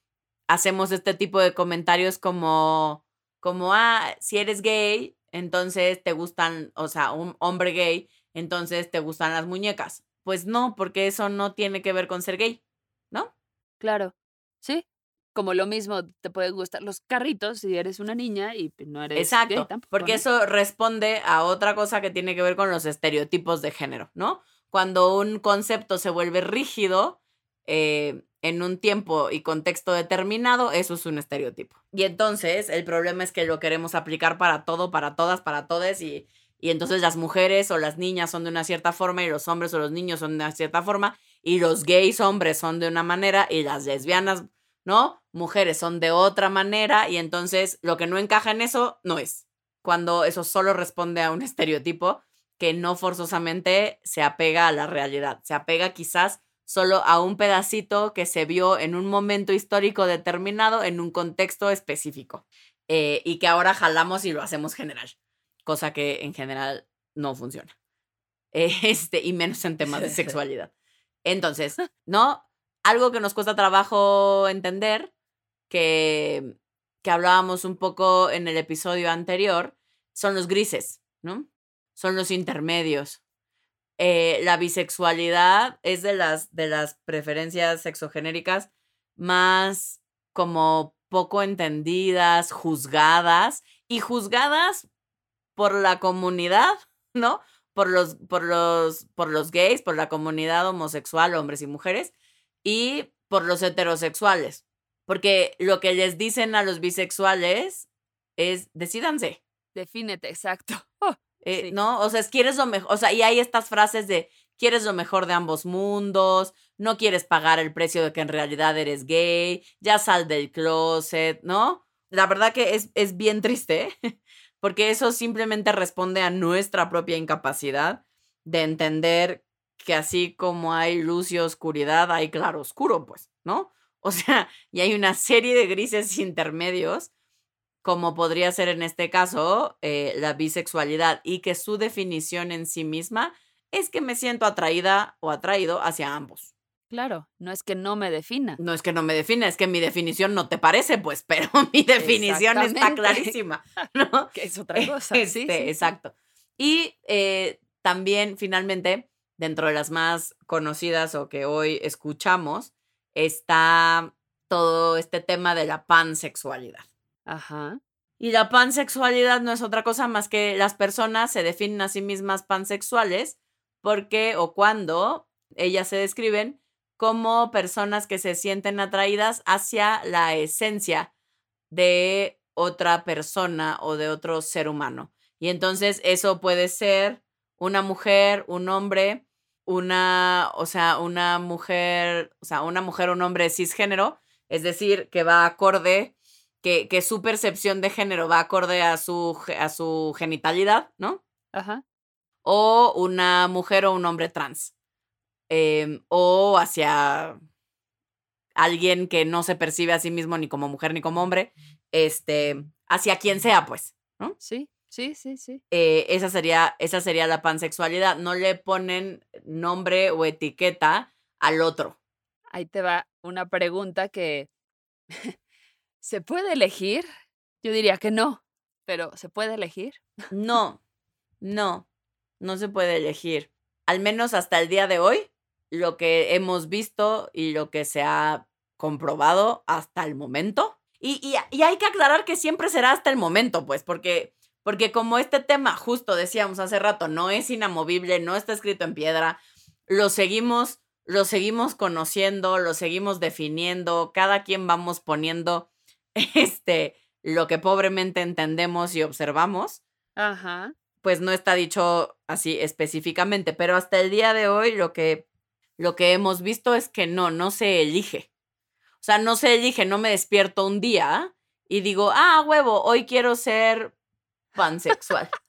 hacemos 0.47 0.91
este 0.91 1.13
tipo 1.13 1.39
de 1.39 1.53
comentarios 1.53 2.17
como, 2.17 3.05
como, 3.39 3.73
ah, 3.73 4.15
si 4.19 4.37
eres 4.37 4.61
gay, 4.61 5.17
entonces 5.31 6.03
te 6.03 6.11
gustan, 6.13 6.71
o 6.75 6.87
sea, 6.87 7.11
un 7.13 7.35
hombre 7.39 7.71
gay, 7.71 8.09
entonces 8.33 8.89
te 8.91 8.99
gustan 8.99 9.31
las 9.33 9.45
muñecas. 9.47 10.03
Pues 10.23 10.45
no, 10.45 10.75
porque 10.75 11.07
eso 11.07 11.29
no 11.29 11.53
tiene 11.53 11.81
que 11.81 11.93
ver 11.93 12.07
con 12.07 12.21
ser 12.21 12.37
gay, 12.37 12.63
¿no? 13.11 13.33
Claro. 13.79 14.13
Sí. 14.59 14.85
Como 15.33 15.53
lo 15.53 15.65
mismo, 15.65 16.03
te 16.21 16.29
pueden 16.29 16.53
gustar 16.53 16.83
los 16.83 17.01
carritos 17.01 17.59
si 17.59 17.77
eres 17.77 17.99
una 17.99 18.15
niña 18.15 18.55
y 18.55 18.69
pues, 18.69 18.89
no 18.89 19.03
eres 19.03 19.19
Exacto, 19.19 19.55
gay 19.55 19.65
tampoco, 19.67 19.89
porque 19.89 20.13
¿no? 20.13 20.17
eso 20.17 20.45
responde 20.45 21.21
a 21.25 21.43
otra 21.43 21.75
cosa 21.75 22.01
que 22.01 22.09
tiene 22.09 22.35
que 22.35 22.41
ver 22.41 22.55
con 22.55 22.69
los 22.69 22.85
estereotipos 22.85 23.61
de 23.61 23.71
género, 23.71 24.11
¿no? 24.13 24.41
Cuando 24.69 25.17
un 25.17 25.39
concepto 25.39 25.97
se 25.97 26.09
vuelve 26.09 26.41
rígido 26.41 27.21
eh, 27.65 28.23
en 28.41 28.61
un 28.61 28.77
tiempo 28.77 29.29
y 29.31 29.41
contexto 29.41 29.93
determinado, 29.93 30.71
eso 30.71 30.95
es 30.95 31.05
un 31.05 31.17
estereotipo. 31.17 31.77
Y 31.91 32.03
entonces 32.03 32.69
el 32.69 32.83
problema 32.83 33.23
es 33.23 33.31
que 33.31 33.45
lo 33.45 33.59
queremos 33.59 33.95
aplicar 33.95 34.37
para 34.37 34.65
todo, 34.65 34.91
para 34.91 35.15
todas, 35.15 35.41
para 35.41 35.67
todes 35.67 36.01
y, 36.01 36.27
y 36.59 36.69
entonces 36.69 37.01
las 37.01 37.17
mujeres 37.17 37.71
o 37.71 37.77
las 37.77 37.97
niñas 37.97 38.31
son 38.31 38.43
de 38.43 38.49
una 38.49 38.63
cierta 38.63 38.93
forma 38.93 39.23
y 39.23 39.29
los 39.29 39.47
hombres 39.47 39.73
o 39.73 39.79
los 39.79 39.91
niños 39.91 40.19
son 40.19 40.31
de 40.31 40.35
una 40.45 40.51
cierta 40.51 40.81
forma 40.81 41.17
y 41.41 41.59
los 41.59 41.83
gays 41.83 42.19
hombres 42.19 42.57
son 42.57 42.79
de 42.79 42.87
una 42.87 43.03
manera 43.03 43.47
y 43.49 43.63
las 43.63 43.85
lesbianas, 43.85 44.45
¿no? 44.85 45.23
Mujeres 45.31 45.77
son 45.77 45.99
de 45.99 46.11
otra 46.11 46.49
manera 46.49 47.09
y 47.09 47.17
entonces 47.17 47.79
lo 47.81 47.97
que 47.97 48.07
no 48.07 48.17
encaja 48.17 48.51
en 48.51 48.61
eso 48.61 48.99
no 49.03 49.19
es. 49.19 49.47
Cuando 49.81 50.25
eso 50.25 50.43
solo 50.43 50.73
responde 50.73 51.21
a 51.21 51.31
un 51.31 51.41
estereotipo 51.41 52.21
que 52.57 52.73
no 52.73 52.95
forzosamente 52.95 53.99
se 54.03 54.21
apega 54.21 54.67
a 54.67 54.71
la 54.71 54.87
realidad, 54.87 55.39
se 55.43 55.53
apega 55.53 55.93
quizás 55.93 56.41
solo 56.71 57.03
a 57.05 57.21
un 57.21 57.35
pedacito 57.35 58.13
que 58.13 58.25
se 58.25 58.45
vio 58.45 58.77
en 58.77 58.95
un 58.95 59.07
momento 59.07 59.51
histórico 59.51 60.05
determinado, 60.05 60.83
en 60.83 60.99
un 60.99 61.11
contexto 61.11 61.69
específico, 61.69 62.45
eh, 62.87 63.21
y 63.25 63.39
que 63.39 63.47
ahora 63.47 63.73
jalamos 63.73 64.23
y 64.25 64.31
lo 64.31 64.41
hacemos 64.41 64.73
general, 64.73 65.09
cosa 65.63 65.91
que 65.91 66.21
en 66.21 66.33
general 66.33 66.87
no 67.15 67.35
funciona, 67.35 67.77
Eh, 68.53 68.71
este, 68.83 69.21
y 69.21 69.33
menos 69.33 69.65
en 69.65 69.77
temas 69.77 70.01
de 70.01 70.09
sexualidad. 70.21 70.71
Entonces, 71.23 71.77
¿no? 72.05 72.43
Algo 72.83 73.11
que 73.11 73.19
nos 73.19 73.33
cuesta 73.33 73.55
trabajo 73.55 74.47
entender, 74.47 75.13
que, 75.69 76.55
que 77.01 77.11
hablábamos 77.11 77.65
un 77.65 77.77
poco 77.77 78.29
en 78.29 78.47
el 78.47 78.57
episodio 78.57 79.09
anterior, 79.11 79.77
son 80.13 80.35
los 80.35 80.47
grises, 80.47 81.01
¿no? 81.21 81.47
Son 81.93 82.15
los 82.15 82.31
intermedios. 82.31 83.23
Eh, 83.97 84.39
la 84.43 84.57
bisexualidad 84.57 85.79
es 85.83 86.01
de 86.01 86.15
las, 86.15 86.53
de 86.55 86.67
las 86.67 86.95
preferencias 87.05 87.81
sexogenéricas 87.81 88.71
más 89.15 90.01
como 90.33 90.95
poco 91.09 91.43
entendidas, 91.43 92.51
juzgadas 92.51 93.63
y 93.87 93.99
juzgadas 93.99 94.87
por 95.53 95.75
la 95.75 95.99
comunidad, 95.99 96.73
¿no? 97.13 97.41
Por 97.73 97.89
los, 97.89 98.15
por 98.15 98.43
los, 98.43 99.05
por 99.13 99.29
los 99.29 99.51
gays, 99.51 99.81
por 99.81 99.95
la 99.95 100.09
comunidad 100.09 100.67
homosexual, 100.67 101.35
hombres 101.35 101.61
y 101.61 101.67
mujeres, 101.67 102.13
y 102.63 103.13
por 103.27 103.45
los 103.45 103.61
heterosexuales. 103.61 104.65
Porque 105.05 105.55
lo 105.59 105.79
que 105.79 105.93
les 105.93 106.17
dicen 106.17 106.55
a 106.55 106.63
los 106.63 106.79
bisexuales 106.79 107.89
es, 108.37 108.69
decídanse. 108.73 109.43
Defínete, 109.73 110.29
exacto. 110.29 110.75
Oh, 110.99 111.15
Eh, 111.43 111.61
Sí. 111.63 111.71
¿No? 111.71 111.99
O 112.01 112.09
sea, 112.09 112.19
es 112.19 112.27
quieres 112.29 112.57
lo 112.57 112.67
mejor. 112.67 112.93
O 112.93 112.97
sea, 112.97 113.11
y 113.11 113.23
hay 113.23 113.39
estas 113.39 113.67
frases 113.67 114.07
de 114.07 114.29
quieres 114.61 114.83
lo 114.83 114.93
mejor 114.93 115.25
de 115.25 115.33
ambos 115.33 115.65
mundos, 115.65 116.53
no 116.77 116.95
quieres 116.95 117.23
pagar 117.23 117.57
el 117.57 117.73
precio 117.73 118.03
de 118.03 118.13
que 118.13 118.21
en 118.21 118.27
realidad 118.27 118.77
eres 118.77 119.07
gay, 119.07 119.63
ya 119.79 119.97
sal 119.97 120.27
del 120.27 120.51
closet, 120.51 121.41
¿no? 121.41 121.87
La 122.11 122.27
verdad 122.27 122.53
que 122.53 122.75
es, 122.75 122.91
es 122.93 123.17
bien 123.17 123.41
triste, 123.41 123.89
porque 124.59 124.91
eso 124.91 125.11
simplemente 125.13 125.71
responde 125.71 126.21
a 126.21 126.29
nuestra 126.29 126.91
propia 126.91 127.17
incapacidad 127.17 128.05
de 128.43 128.61
entender 128.61 129.43
que 129.83 129.93
así 129.93 130.35
como 130.35 130.73
hay 130.73 131.01
luz 131.01 131.31
y 131.31 131.39
oscuridad, 131.39 132.11
hay 132.11 132.29
claro 132.29 132.61
oscuro, 132.61 133.05
pues, 133.05 133.31
¿no? 133.43 133.71
O 134.03 134.11
sea, 134.11 134.49
y 134.71 134.81
hay 134.81 134.95
una 134.95 135.13
serie 135.13 135.53
de 135.53 135.67
grises 135.67 136.17
intermedios 136.17 137.11
como 137.83 138.15
podría 138.15 138.51
ser 138.51 138.67
en 138.69 138.81
este 138.81 139.11
caso 139.11 139.77
eh, 139.81 140.13
la 140.17 140.33
bisexualidad 140.33 141.21
y 141.23 141.39
que 141.39 141.53
su 141.53 141.77
definición 141.77 142.51
en 142.51 142.65
sí 142.65 142.83
misma 142.83 143.33
es 143.71 143.89
que 143.89 144.01
me 144.01 144.15
siento 144.15 144.47
atraída 144.47 145.17
o 145.19 145.29
atraído 145.29 145.81
hacia 145.83 146.15
ambos. 146.15 146.55
claro, 146.89 147.29
no 147.37 147.51
es 147.51 147.61
que 147.61 147.75
no 147.75 147.95
me 147.95 148.09
defina. 148.09 148.55
No 148.59 148.73
es 148.73 148.81
que 148.81 148.91
no 148.91 149.03
me 149.03 149.13
defina, 149.13 149.47
es 149.47 149.55
que 149.55 149.67
mi 149.67 149.79
definición 149.79 150.33
no 150.33 150.49
te 150.49 150.57
parece, 150.57 150.97
pues, 150.97 151.23
pero 151.25 151.47
mi 151.73 151.83
definición 151.83 152.57
está 152.57 152.95
clarísima, 152.95 153.63
¿no? 153.93 154.31
Que 154.33 154.45
es 154.45 154.57
otra 154.57 154.83
cosa. 154.85 155.13
sí, 155.13 155.21
Este, 155.21 155.41
sí, 155.41 155.45
sí. 155.45 155.53
Exacto. 155.69 156.15
Y 156.57 156.95
eh, 157.07 157.59
también, 157.83 158.35
finalmente, 158.35 159.10
dentro 159.41 159.67
de 159.67 159.73
las 159.73 159.89
más 159.89 160.35
conocidas 160.45 161.15
o 161.15 161.27
que 161.27 161.45
hoy 161.45 161.79
escuchamos, 161.81 162.75
está 163.15 164.15
todo 164.47 164.97
este 164.97 165.19
tema 165.19 165.55
de 165.55 165.65
la 165.65 165.87
pansexualidad. 165.87 166.85
Ajá. 167.25 167.81
Y 168.19 168.33
la 168.33 168.49
pansexualidad 168.49 169.41
no 169.41 169.51
es 169.51 169.63
otra 169.63 169.83
cosa 169.83 170.07
más 170.07 170.29
que 170.29 170.55
las 170.55 170.75
personas 170.75 171.31
se 171.31 171.41
definen 171.41 171.81
a 171.81 171.89
sí 171.89 172.03
mismas 172.03 172.43
pansexuales 172.43 173.39
porque 173.81 174.35
o 174.35 174.53
cuando 174.53 175.27
ellas 175.55 175.87
se 175.87 175.95
describen 175.95 176.61
como 176.95 177.49
personas 177.49 178.05
que 178.05 178.19
se 178.19 178.35
sienten 178.35 178.79
atraídas 178.79 179.41
hacia 179.47 180.03
la 180.05 180.35
esencia 180.35 181.15
de 181.71 182.39
otra 182.53 183.05
persona 183.05 183.79
o 183.81 183.97
de 183.97 184.09
otro 184.09 184.43
ser 184.43 184.67
humano. 184.67 185.11
Y 185.39 185.49
entonces 185.49 185.99
eso 186.03 186.39
puede 186.41 186.67
ser 186.67 187.23
una 187.57 187.81
mujer, 187.81 188.45
un 188.47 188.69
hombre, 188.69 189.25
una, 189.71 190.51
o 190.55 190.65
sea, 190.65 190.99
una 190.99 191.39
mujer, 191.39 192.35
o 192.41 192.45
sea, 192.45 192.61
una 192.61 192.81
mujer, 192.81 193.09
un 193.09 193.21
hombre 193.21 193.49
cisgénero, 193.49 194.19
es 194.49 194.63
decir, 194.63 195.09
que 195.09 195.23
va 195.23 195.45
acorde 195.45 196.15
que, 196.61 196.87
que 196.87 197.01
su 197.01 197.21
percepción 197.21 197.81
de 197.81 197.89
género 197.89 198.27
va 198.27 198.39
acorde 198.39 198.81
a 198.81 198.97
su, 198.97 199.37
a 199.57 199.69
su 199.69 200.13
genitalidad, 200.17 200.91
¿no? 200.97 201.23
Ajá. 201.51 201.85
O 202.43 202.93
una 202.95 203.47
mujer 203.47 203.85
o 203.85 203.93
un 203.93 204.05
hombre 204.05 204.29
trans. 204.29 204.75
Em, 205.49 206.03
o 206.07 206.57
hacia 206.57 207.39
alguien 208.55 209.07
que 209.07 209.25
no 209.25 209.43
se 209.43 209.55
percibe 209.55 209.93
a 209.93 209.99
sí 209.99 210.11
mismo 210.11 210.37
ni 210.37 210.47
como 210.47 210.69
mujer 210.69 210.93
ni 210.93 211.01
como 211.01 211.21
hombre, 211.23 211.53
este, 211.91 212.63
hacia 212.87 213.17
quien 213.17 213.39
sea, 213.39 213.65
pues. 213.65 213.95
Sí, 214.37 214.69
sí, 214.91 215.15
sí, 215.15 215.37
sí. 215.37 215.63
Eh, 215.71 216.05
esa, 216.09 216.29
sería, 216.29 216.75
esa 216.79 217.01
sería 217.01 217.25
la 217.27 217.41
pansexualidad. 217.41 218.17
No 218.17 218.35
le 218.35 218.55
ponen 218.55 219.25
nombre 219.45 220.11
o 220.11 220.25
etiqueta 220.25 221.15
al 221.39 221.61
otro. 221.61 221.99
Ahí 222.51 222.65
te 222.65 222.81
va 222.81 223.07
una 223.23 223.47
pregunta 223.47 224.09
que 224.09 224.49
¿se 225.99 226.21
puede 226.21 226.53
elegir? 226.53 227.05
Yo 227.63 227.71
diría 227.71 227.97
que 227.97 228.11
no, 228.11 228.43
pero 228.85 229.15
¿se 229.15 229.29
puede 229.29 229.53
elegir? 229.55 229.93
No, 230.31 230.83
no, 231.39 231.87
no 232.39 232.57
se 232.57 232.69
puede 232.69 232.97
elegir. 232.97 233.51
Al 233.85 233.99
menos 233.99 234.33
hasta 234.33 234.59
el 234.59 234.67
día 234.69 234.87
de 234.87 234.99
hoy, 234.99 235.31
lo 235.69 235.97
que 235.97 236.35
hemos 236.35 236.69
visto 236.69 237.29
y 237.33 237.53
lo 237.53 237.69
que 237.69 237.85
se 237.85 238.01
ha 238.01 238.47
comprobado 238.77 239.63
hasta 239.67 240.03
el 240.05 240.15
momento. 240.15 240.79
Y, 240.99 241.19
y- 241.23 241.35
y 241.55 241.63
hay 241.63 241.77
que 241.77 241.85
aclarar 241.85 242.25
que 242.25 242.35
siempre 242.35 242.69
será 242.69 242.91
hasta 242.91 243.09
el 243.09 243.17
momento, 243.17 243.65
pues, 243.65 243.83
porque, 243.83 244.35
porque 244.63 244.91
como 244.91 245.17
este 245.17 245.39
tema, 245.39 245.75
justo 245.75 246.15
decíamos 246.15 246.59
hace 246.59 246.79
rato, 246.79 247.07
no 247.07 247.29
es 247.29 247.49
inamovible, 247.49 248.19
no 248.19 248.35
está 248.35 248.53
escrito 248.53 248.85
en 248.85 248.93
piedra, 248.93 249.39
lo 249.87 250.09
seguimos, 250.09 250.79
lo 251.05 251.25
seguimos 251.25 251.75
conociendo, 251.75 252.59
lo 252.59 252.73
seguimos 252.73 253.19
definiendo, 253.19 254.11
cada 254.13 254.43
quien 254.43 254.67
vamos 254.67 254.99
poniendo 254.99 255.71
este, 256.35 256.95
lo 257.23 257.47
que 257.47 257.59
pobremente 257.59 258.21
entendemos 258.21 258.95
y 258.95 259.03
observamos 259.03 259.83
Ajá. 260.15 260.73
pues 261.01 261.21
no 261.21 261.31
está 261.31 261.55
dicho 261.55 262.17
así 262.27 262.59
específicamente, 262.59 263.53
pero 263.53 263.75
hasta 263.75 263.99
el 263.99 264.11
día 264.11 264.33
de 264.33 264.47
hoy 264.47 264.73
lo 264.73 264.93
que, 264.93 265.27
lo 265.77 265.95
que 265.95 266.13
hemos 266.13 266.41
visto 266.41 266.75
es 266.75 266.89
que 266.89 267.07
no, 267.07 267.31
no 267.31 267.51
se 267.51 267.81
elige. 267.81 268.31
O 268.93 269.03
sea, 269.03 269.17
no 269.17 269.35
se 269.35 269.55
elige, 269.55 269.85
no 269.85 269.97
me 269.97 270.11
despierto 270.11 270.67
un 270.67 270.79
día 270.79 271.35
y 271.67 271.81
digo, 271.81 272.11
ah, 272.13 272.43
huevo, 272.45 272.83
hoy 272.83 273.05
quiero 273.05 273.35
ser 273.35 273.95
pansexual. 274.53 275.29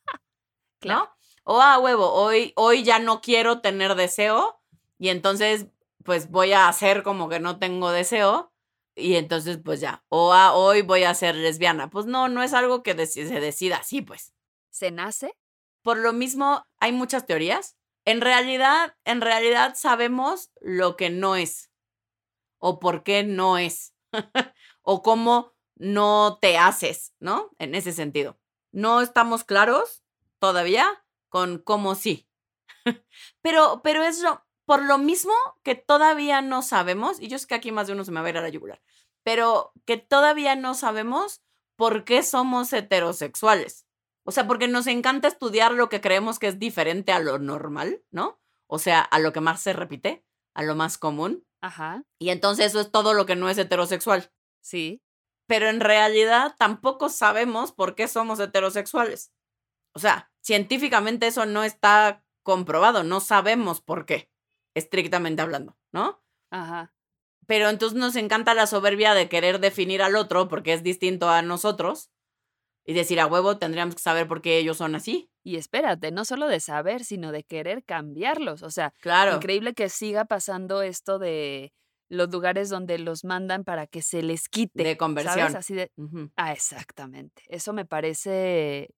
Claro. 0.81 1.05
¿No? 1.05 1.17
O 1.45 1.61
ah, 1.61 1.79
huevo, 1.79 2.13
hoy, 2.13 2.53
hoy 2.57 2.83
ya 2.83 2.99
no 2.99 3.21
quiero 3.21 3.61
tener 3.61 3.95
deseo 3.95 4.61
y 4.99 5.11
entonces 5.11 5.67
pues 6.05 6.31
voy 6.31 6.53
a 6.53 6.67
hacer 6.67 7.05
como 7.05 7.29
que 7.29 7.39
no 7.39 7.61
tengo 7.61 7.93
deseo 7.93 8.53
y 8.95 9.17
entonces 9.17 9.59
pues 9.63 9.81
ya. 9.81 10.05
O 10.09 10.33
ah, 10.33 10.55
hoy 10.55 10.83
voy 10.83 11.05
a 11.05 11.15
ser 11.15 11.35
lesbiana. 11.35 11.91
Pues 11.91 12.07
no, 12.07 12.29
no 12.29 12.43
es 12.43 12.53
algo 12.53 12.83
que 12.83 13.07
se 13.07 13.25
decida 13.25 13.79
así, 13.79 14.03
pues. 14.03 14.33
¿Se 14.71 14.91
nace? 14.91 15.35
Por 15.83 15.99
lo 15.99 16.13
mismo, 16.13 16.65
hay 16.79 16.93
muchas 16.93 17.27
teorías. 17.27 17.77
En 18.05 18.21
realidad, 18.21 18.97
en 19.05 19.21
realidad 19.21 19.75
sabemos 19.77 20.51
lo 20.61 20.97
que 20.97 21.11
no 21.11 21.37
es. 21.37 21.71
O 22.59 22.79
por 22.79 23.03
qué 23.03 23.25
no 23.25 23.59
es. 23.59 23.95
o 24.83 25.03
cómo 25.03 25.53
no 25.77 26.39
te 26.41 26.59
haces, 26.59 27.15
¿no? 27.19 27.51
En 27.59 27.75
ese 27.75 27.93
sentido. 27.93 28.39
No 28.73 29.01
estamos 29.01 29.45
claros 29.45 30.03
todavía 30.39 31.05
con 31.29 31.59
cómo 31.59 31.95
sí. 31.95 32.29
pero, 33.43 33.81
pero 33.83 34.03
es 34.03 34.21
lo, 34.21 34.45
por 34.65 34.83
lo 34.83 34.99
mismo 34.99 35.33
que 35.63 35.75
todavía 35.75 36.43
no 36.43 36.63
sabemos, 36.63 37.21
y 37.21 37.29
yo 37.29 37.39
sé 37.39 37.47
que 37.47 37.55
aquí 37.55 37.73
más 37.73 37.87
de 37.87 37.93
uno 37.93 38.05
se 38.05 38.13
me 38.13 38.21
va 38.21 38.27
a 38.27 38.31
ir 38.31 38.39
a 38.39 38.43
la 38.43 38.49
yugular, 38.49 38.83
pero 39.23 39.73
que 39.85 39.97
todavía 39.97 40.57
no 40.57 40.75
sabemos 40.75 41.43
por 41.77 42.05
qué 42.05 42.23
somos 42.23 42.73
heterosexuales. 42.73 43.87
O 44.25 44.31
sea, 44.31 44.47
porque 44.47 44.69
nos 44.69 44.87
encanta 44.87 45.29
estudiar 45.29 45.73
lo 45.73 45.89
que 45.89 46.01
creemos 46.01 46.39
que 46.39 46.47
es 46.47 46.59
diferente 46.59 47.13
a 47.13 47.19
lo 47.19 47.39
normal, 47.39 48.03
¿no? 48.11 48.41
O 48.67 48.79
sea, 48.79 49.01
a 49.01 49.19
lo 49.19 49.33
que 49.33 49.41
más 49.41 49.61
se 49.61 49.73
repite, 49.73 50.25
a 50.55 50.63
lo 50.63 50.75
más 50.75 50.97
común. 50.97 51.45
Ajá. 51.61 52.05
Y 52.19 52.31
entonces 52.31 52.67
eso 52.67 52.81
es 52.81 52.91
todo 52.91 53.15
lo 53.15 53.27
que 53.27 53.37
no 53.37 53.49
es 53.49 53.59
heterosexual. 53.59 54.33
Sí. 54.61 55.03
Pero 55.47 55.69
en 55.69 55.81
realidad 55.81 56.55
tampoco 56.59 57.09
sabemos 57.09 57.73
por 57.73 57.95
qué 57.95 58.09
somos 58.09 58.41
heterosexuales. 58.41 59.33
O 59.95 59.99
sea, 59.99 60.31
científicamente 60.41 61.27
eso 61.27 61.47
no 61.47 61.65
está 61.65 62.25
comprobado, 62.43 63.05
no 63.05 63.21
sabemos 63.21 63.81
por 63.81 64.07
qué, 64.07 64.31
estrictamente 64.75 65.43
hablando, 65.43 65.77
¿no? 65.93 66.23
Ajá. 66.51 66.95
Pero 67.47 67.69
entonces 67.69 67.99
nos 67.99 68.17
encanta 68.17 68.55
la 68.55 68.67
soberbia 68.67 69.15
de 69.15 69.29
querer 69.29 69.59
definir 69.61 70.03
al 70.03 70.17
otro 70.17 70.49
porque 70.49 70.73
es 70.73 70.83
distinto 70.83 71.29
a 71.29 71.43
nosotros 71.43 72.11
y 72.85 72.95
decir 72.95 73.21
a 73.21 73.27
huevo 73.27 73.59
tendríamos 73.59 73.95
que 73.95 74.01
saber 74.03 74.27
por 74.27 74.43
qué 74.43 74.59
ellos 74.59 74.77
son 74.79 74.95
así. 74.95 75.31
Y 75.45 75.57
espérate, 75.57 76.13
no 76.13 76.25
solo 76.25 76.47
de 76.47 76.61
saber, 76.61 77.05
sino 77.05 77.33
de 77.33 77.43
querer 77.45 77.85
cambiarlos. 77.85 78.63
O 78.63 78.71
sea, 78.71 78.93
Claro. 79.01 79.37
increíble 79.37 79.75
que 79.75 79.89
siga 79.89 80.25
pasando 80.25 80.83
esto 80.83 81.19
de 81.19 81.73
los 82.13 82.31
lugares 82.31 82.69
donde 82.69 82.99
los 82.99 83.25
mandan 83.25 83.65
para 83.65 83.87
que 83.87 84.03
se 84.03 84.23
les 84.23 84.51
quite. 84.51 84.85
De 84.85 84.99
conversión. 84.99 85.35
¿Sabes? 85.35 85.55
Así 85.55 85.75
de. 85.75 85.91
Ah, 86.37 86.53
exactamente. 86.53 87.43
Eso 87.49 87.73
me 87.73 87.87
parece. 87.87 88.95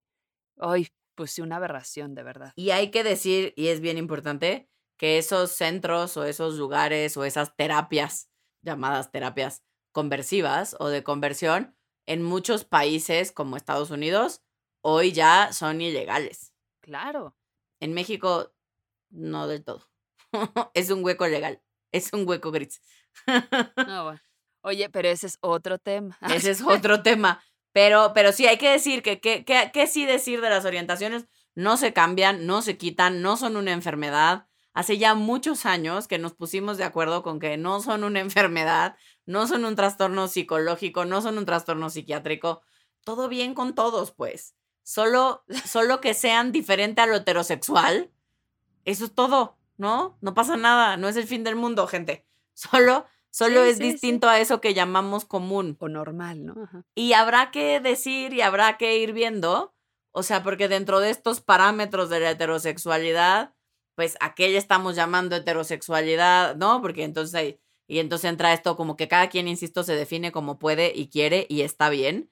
Ay, 0.58 0.88
pues 1.14 1.30
sí, 1.30 1.40
una 1.40 1.56
aberración, 1.56 2.16
de 2.16 2.24
verdad. 2.24 2.52
Y 2.56 2.70
hay 2.70 2.90
que 2.90 3.04
decir, 3.04 3.54
y 3.56 3.68
es 3.68 3.80
bien 3.80 3.98
importante, 3.98 4.68
que 4.96 5.18
esos 5.18 5.52
centros 5.52 6.16
o 6.16 6.24
esos 6.24 6.56
lugares 6.56 7.16
o 7.16 7.24
esas 7.24 7.54
terapias, 7.54 8.30
llamadas 8.62 9.12
terapias 9.12 9.62
conversivas 9.92 10.74
o 10.80 10.88
de 10.88 11.04
conversión, 11.04 11.76
en 12.06 12.20
muchos 12.20 12.64
países 12.64 13.30
como 13.30 13.56
Estados 13.56 13.92
Unidos, 13.92 14.42
hoy 14.82 15.12
ya 15.12 15.52
son 15.52 15.80
ilegales. 15.80 16.52
Claro. 16.80 17.36
En 17.78 17.92
México, 17.92 18.52
no 19.10 19.46
del 19.46 19.62
todo. 19.62 19.88
es 20.74 20.90
un 20.90 21.04
hueco 21.04 21.28
legal, 21.28 21.62
es 21.92 22.12
un 22.12 22.28
hueco 22.28 22.50
gris. 22.50 22.80
No, 23.86 24.04
bueno. 24.04 24.20
Oye, 24.62 24.88
pero 24.88 25.08
ese 25.08 25.26
es 25.26 25.38
otro 25.42 25.78
tema. 25.78 26.16
Ese 26.34 26.50
es 26.50 26.62
otro 26.62 27.02
tema. 27.02 27.42
Pero, 27.72 28.12
pero 28.14 28.32
sí, 28.32 28.46
hay 28.46 28.56
que 28.56 28.70
decir 28.70 29.02
que, 29.02 29.20
que, 29.20 29.44
que, 29.44 29.70
que 29.72 29.86
sí 29.86 30.06
decir 30.06 30.40
de 30.40 30.48
las 30.48 30.64
orientaciones, 30.64 31.26
no 31.54 31.76
se 31.76 31.92
cambian, 31.92 32.46
no 32.46 32.62
se 32.62 32.78
quitan, 32.78 33.20
no 33.20 33.36
son 33.36 33.56
una 33.56 33.72
enfermedad. 33.72 34.46
Hace 34.72 34.96
ya 34.96 35.14
muchos 35.14 35.66
años 35.66 36.08
que 36.08 36.18
nos 36.18 36.34
pusimos 36.34 36.78
de 36.78 36.84
acuerdo 36.84 37.22
con 37.22 37.40
que 37.40 37.56
no 37.56 37.80
son 37.80 38.04
una 38.04 38.20
enfermedad, 38.20 38.96
no 39.26 39.46
son 39.46 39.64
un 39.64 39.76
trastorno 39.76 40.28
psicológico, 40.28 41.04
no 41.04 41.20
son 41.20 41.36
un 41.36 41.46
trastorno 41.46 41.90
psiquiátrico. 41.90 42.62
Todo 43.04 43.28
bien 43.28 43.54
con 43.54 43.74
todos, 43.74 44.12
pues. 44.12 44.54
Solo, 44.82 45.44
solo 45.66 46.00
que 46.00 46.14
sean 46.14 46.52
diferente 46.52 47.02
a 47.02 47.06
lo 47.06 47.16
heterosexual. 47.16 48.10
Eso 48.84 49.04
es 49.04 49.14
todo, 49.14 49.58
¿no? 49.76 50.16
No 50.20 50.34
pasa 50.34 50.56
nada, 50.56 50.96
no 50.96 51.08
es 51.08 51.16
el 51.16 51.26
fin 51.26 51.44
del 51.44 51.56
mundo, 51.56 51.86
gente. 51.86 52.26
Solo, 52.54 53.06
solo 53.30 53.64
Sí, 53.64 53.70
es 53.70 53.78
sí, 53.78 53.82
sí. 53.84 53.92
distinto 53.92 54.28
a 54.28 54.40
eso 54.40 54.60
que 54.60 54.74
llamamos 54.74 55.24
común. 55.24 55.76
O 55.80 55.88
normal, 55.88 56.44
¿no? 56.44 56.58
Ajá. 56.62 56.84
Y 56.94 57.12
habrá 57.14 57.50
que 57.50 57.80
decir 57.80 58.32
y 58.32 58.40
habrá 58.40 58.76
que 58.78 58.98
ir 58.98 59.12
viendo, 59.12 59.74
o 60.12 60.22
sea, 60.22 60.42
porque 60.42 60.68
dentro 60.68 61.00
de 61.00 61.10
estos 61.10 61.40
parámetros 61.40 62.08
de 62.10 62.20
la 62.20 62.30
heterosexualidad, 62.30 63.54
pues 63.96 64.16
a 64.20 64.34
qué 64.34 64.48
le 64.48 64.58
estamos 64.58 64.96
llamando 64.96 65.36
heterosexualidad, 65.36 66.56
¿no? 66.56 66.80
Porque 66.82 67.04
entonces 67.04 67.34
hay, 67.34 67.60
y 67.88 67.98
entonces 67.98 68.30
entra 68.30 68.52
esto 68.52 68.76
como 68.76 68.96
que 68.96 69.08
cada 69.08 69.28
quien, 69.28 69.48
insisto, 69.48 69.82
se 69.84 69.94
define 69.96 70.32
como 70.32 70.58
puede 70.58 70.92
y 70.94 71.08
quiere 71.08 71.46
y 71.48 71.62
está 71.62 71.90
bien. 71.90 72.30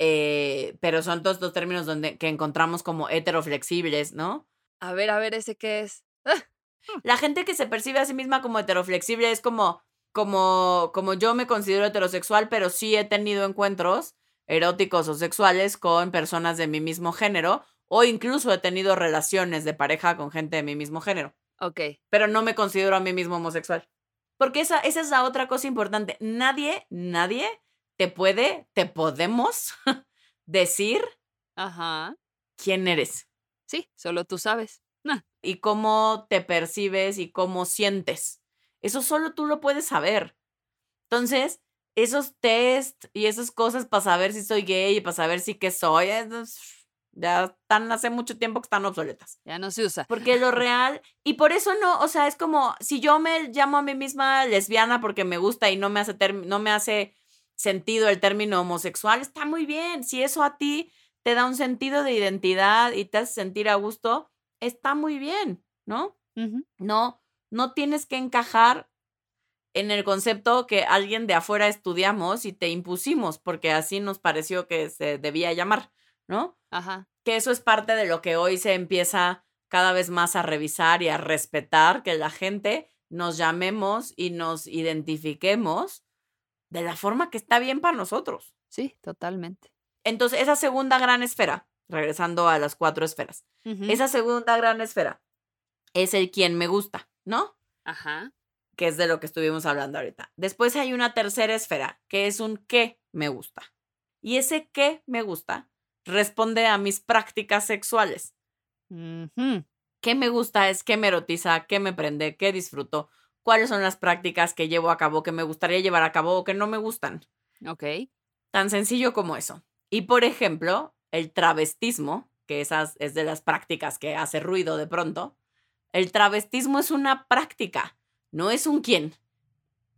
Eh, 0.00 0.76
pero 0.80 1.02
son 1.02 1.22
todos 1.22 1.36
estos 1.38 1.52
términos 1.52 1.86
donde 1.86 2.18
que 2.18 2.28
encontramos 2.28 2.82
como 2.84 3.08
heteroflexibles, 3.08 4.12
¿no? 4.14 4.48
A 4.80 4.92
ver, 4.92 5.10
a 5.10 5.18
ver, 5.18 5.34
¿ese 5.34 5.56
qué 5.56 5.80
es? 5.80 6.04
La 7.04 7.16
gente 7.16 7.44
que 7.44 7.54
se 7.54 7.66
percibe 7.66 7.98
a 8.00 8.04
sí 8.04 8.14
misma 8.14 8.42
como 8.42 8.58
heteroflexible 8.58 9.30
es 9.30 9.40
como, 9.40 9.82
como, 10.12 10.90
como 10.94 11.14
yo 11.14 11.34
me 11.34 11.46
considero 11.46 11.86
heterosexual, 11.86 12.48
pero 12.48 12.70
sí 12.70 12.96
he 12.96 13.04
tenido 13.04 13.44
encuentros 13.44 14.14
eróticos 14.46 15.08
o 15.08 15.14
sexuales 15.14 15.76
con 15.76 16.10
personas 16.10 16.56
de 16.56 16.66
mi 16.66 16.80
mismo 16.80 17.12
género, 17.12 17.64
o 17.86 18.04
incluso 18.04 18.52
he 18.52 18.58
tenido 18.58 18.96
relaciones 18.96 19.64
de 19.64 19.74
pareja 19.74 20.16
con 20.16 20.30
gente 20.30 20.56
de 20.56 20.62
mi 20.62 20.74
mismo 20.74 21.00
género, 21.02 21.34
Ok. 21.60 21.80
pero 22.10 22.28
no 22.28 22.42
me 22.42 22.54
considero 22.54 22.96
a 22.96 23.00
mí 23.00 23.12
mismo 23.12 23.36
homosexual. 23.36 23.88
Porque 24.38 24.60
esa, 24.60 24.78
esa 24.80 25.00
es 25.00 25.10
la 25.10 25.24
otra 25.24 25.48
cosa 25.48 25.66
importante. 25.66 26.16
Nadie, 26.20 26.86
nadie 26.90 27.46
te 27.98 28.08
puede, 28.08 28.68
te 28.72 28.86
podemos 28.86 29.74
decir 30.46 31.02
Ajá. 31.56 32.16
quién 32.56 32.88
eres 32.88 33.26
Sí, 33.66 33.90
solo 33.96 34.24
tú 34.24 34.38
sabes. 34.38 34.82
Ah, 35.06 35.24
y 35.42 35.56
cómo 35.60 36.26
te 36.28 36.40
percibes 36.40 37.18
y 37.18 37.30
cómo 37.30 37.64
sientes. 37.64 38.42
Eso 38.82 39.02
solo 39.02 39.34
tú 39.34 39.46
lo 39.46 39.60
puedes 39.60 39.86
saber. 39.86 40.36
Entonces, 41.10 41.60
esos 41.96 42.36
test 42.40 43.06
y 43.12 43.26
esas 43.26 43.50
cosas 43.50 43.86
para 43.86 44.02
saber 44.02 44.32
si 44.32 44.44
soy 44.44 44.62
gay 44.62 44.96
y 44.96 45.00
para 45.00 45.14
saber 45.14 45.40
si 45.40 45.54
qué 45.54 45.70
soy, 45.70 46.08
esos 46.08 46.58
ya 47.12 47.44
están 47.44 47.90
hace 47.90 48.10
mucho 48.10 48.38
tiempo 48.38 48.60
que 48.60 48.66
están 48.66 48.84
obsoletas. 48.86 49.40
ya 49.44 49.58
no 49.58 49.70
se 49.70 49.84
usa. 49.84 50.04
Porque 50.08 50.36
lo 50.38 50.50
real, 50.52 51.00
y 51.24 51.34
por 51.34 51.52
eso 51.52 51.72
no, 51.80 51.98
o 52.00 52.08
sea, 52.08 52.26
es 52.28 52.36
como 52.36 52.74
si 52.80 53.00
yo 53.00 53.18
me 53.18 53.48
llamo 53.48 53.78
a 53.78 53.82
mí 53.82 53.94
misma 53.94 54.44
lesbiana 54.46 55.00
porque 55.00 55.24
me 55.24 55.38
gusta 55.38 55.70
y 55.70 55.76
no 55.76 55.88
me 55.90 56.00
hace, 56.00 56.14
term- 56.16 56.44
no 56.46 56.58
me 56.60 56.70
hace 56.70 57.14
sentido 57.56 58.08
el 58.08 58.20
término 58.20 58.60
homosexual, 58.60 59.20
está 59.20 59.44
muy 59.44 59.66
bien. 59.66 60.04
Si 60.04 60.22
eso 60.22 60.42
a 60.44 60.56
ti 60.58 60.92
te 61.24 61.34
da 61.34 61.44
un 61.46 61.56
sentido 61.56 62.04
de 62.04 62.12
identidad 62.12 62.92
y 62.92 63.04
te 63.06 63.18
hace 63.18 63.32
sentir 63.32 63.68
a 63.68 63.74
gusto, 63.74 64.30
está 64.60 64.94
muy 64.94 65.18
bien, 65.18 65.64
¿no? 65.86 66.16
No, 66.78 67.20
no 67.50 67.72
tienes 67.72 68.06
que 68.06 68.16
encajar 68.16 68.88
en 69.74 69.90
el 69.90 70.04
concepto 70.04 70.66
que 70.66 70.84
alguien 70.84 71.26
de 71.26 71.34
afuera 71.34 71.66
estudiamos 71.68 72.44
y 72.44 72.52
te 72.52 72.68
impusimos, 72.68 73.38
porque 73.38 73.72
así 73.72 74.00
nos 74.00 74.18
pareció 74.18 74.68
que 74.68 74.88
se 74.90 75.18
debía 75.18 75.52
llamar, 75.52 75.92
¿no? 76.26 76.58
Ajá. 76.70 77.08
Que 77.24 77.36
eso 77.36 77.50
es 77.50 77.60
parte 77.60 77.94
de 77.96 78.06
lo 78.06 78.22
que 78.22 78.36
hoy 78.36 78.56
se 78.56 78.74
empieza 78.74 79.44
cada 79.68 79.92
vez 79.92 80.10
más 80.10 80.36
a 80.36 80.42
revisar 80.42 81.02
y 81.02 81.08
a 81.08 81.18
respetar, 81.18 82.02
que 82.02 82.14
la 82.16 82.30
gente 82.30 82.88
nos 83.10 83.36
llamemos 83.36 84.12
y 84.16 84.30
nos 84.30 84.66
identifiquemos 84.66 86.04
de 86.70 86.82
la 86.82 86.96
forma 86.96 87.30
que 87.30 87.38
está 87.38 87.58
bien 87.58 87.80
para 87.80 87.96
nosotros. 87.96 88.54
Sí, 88.68 88.96
totalmente. 89.00 89.72
Entonces, 90.04 90.40
esa 90.40 90.56
segunda 90.56 90.98
gran 90.98 91.22
esfera, 91.22 91.67
regresando 91.88 92.48
a 92.48 92.58
las 92.58 92.76
cuatro 92.76 93.04
esferas, 93.04 93.44
esa 93.64 94.08
segunda 94.08 94.56
gran 94.56 94.80
esfera 94.80 95.22
es 95.94 96.14
el 96.14 96.30
quien 96.30 96.56
me 96.56 96.66
gusta, 96.66 97.08
¿no? 97.24 97.56
Ajá. 97.84 98.32
que 98.76 98.86
es 98.86 98.96
de 98.96 99.08
lo 99.08 99.18
que 99.18 99.26
estuvimos 99.26 99.66
hablando 99.66 99.98
ahorita. 99.98 100.32
Después 100.36 100.76
hay 100.76 100.92
una 100.92 101.12
tercera 101.12 101.54
esfera, 101.54 102.00
que 102.08 102.26
es 102.28 102.38
un 102.38 102.58
qué 102.58 103.00
me 103.12 103.28
gusta. 103.28 103.62
Y 104.22 104.36
ese 104.36 104.68
qué 104.72 105.02
me 105.06 105.22
gusta 105.22 105.68
responde 106.04 106.66
a 106.66 106.78
mis 106.78 107.00
prácticas 107.00 107.66
sexuales. 107.66 108.34
Ujú. 108.90 109.64
¿Qué 110.00 110.14
me 110.14 110.28
gusta 110.28 110.70
es 110.70 110.84
qué 110.84 110.96
me 110.96 111.08
erotiza, 111.08 111.66
qué 111.66 111.80
me 111.80 111.92
prende, 111.92 112.36
qué 112.36 112.52
disfruto, 112.52 113.08
cuáles 113.42 113.68
son 113.68 113.82
las 113.82 113.96
prácticas 113.96 114.54
que 114.54 114.68
llevo 114.68 114.90
a 114.90 114.96
cabo, 114.96 115.22
que 115.22 115.32
me 115.32 115.42
gustaría 115.42 115.80
llevar 115.80 116.02
a 116.04 116.12
cabo 116.12 116.34
o 116.38 116.44
que 116.44 116.54
no 116.54 116.66
me 116.68 116.78
gustan. 116.78 117.26
Ok. 117.66 117.84
Tan 118.52 118.70
sencillo 118.70 119.12
como 119.12 119.36
eso. 119.36 119.64
Y 119.90 120.02
por 120.02 120.22
ejemplo, 120.24 120.94
el 121.10 121.32
travestismo, 121.32 122.30
que 122.46 122.60
esas 122.60 122.96
es 122.98 123.14
de 123.14 123.24
las 123.24 123.40
prácticas 123.40 123.98
que 123.98 124.16
hace 124.16 124.40
ruido 124.40 124.76
de 124.76 124.86
pronto, 124.86 125.36
el 125.92 126.12
travestismo 126.12 126.78
es 126.78 126.90
una 126.90 127.26
práctica, 127.28 127.96
no 128.30 128.50
es 128.50 128.66
un 128.66 128.80
quién. 128.80 129.14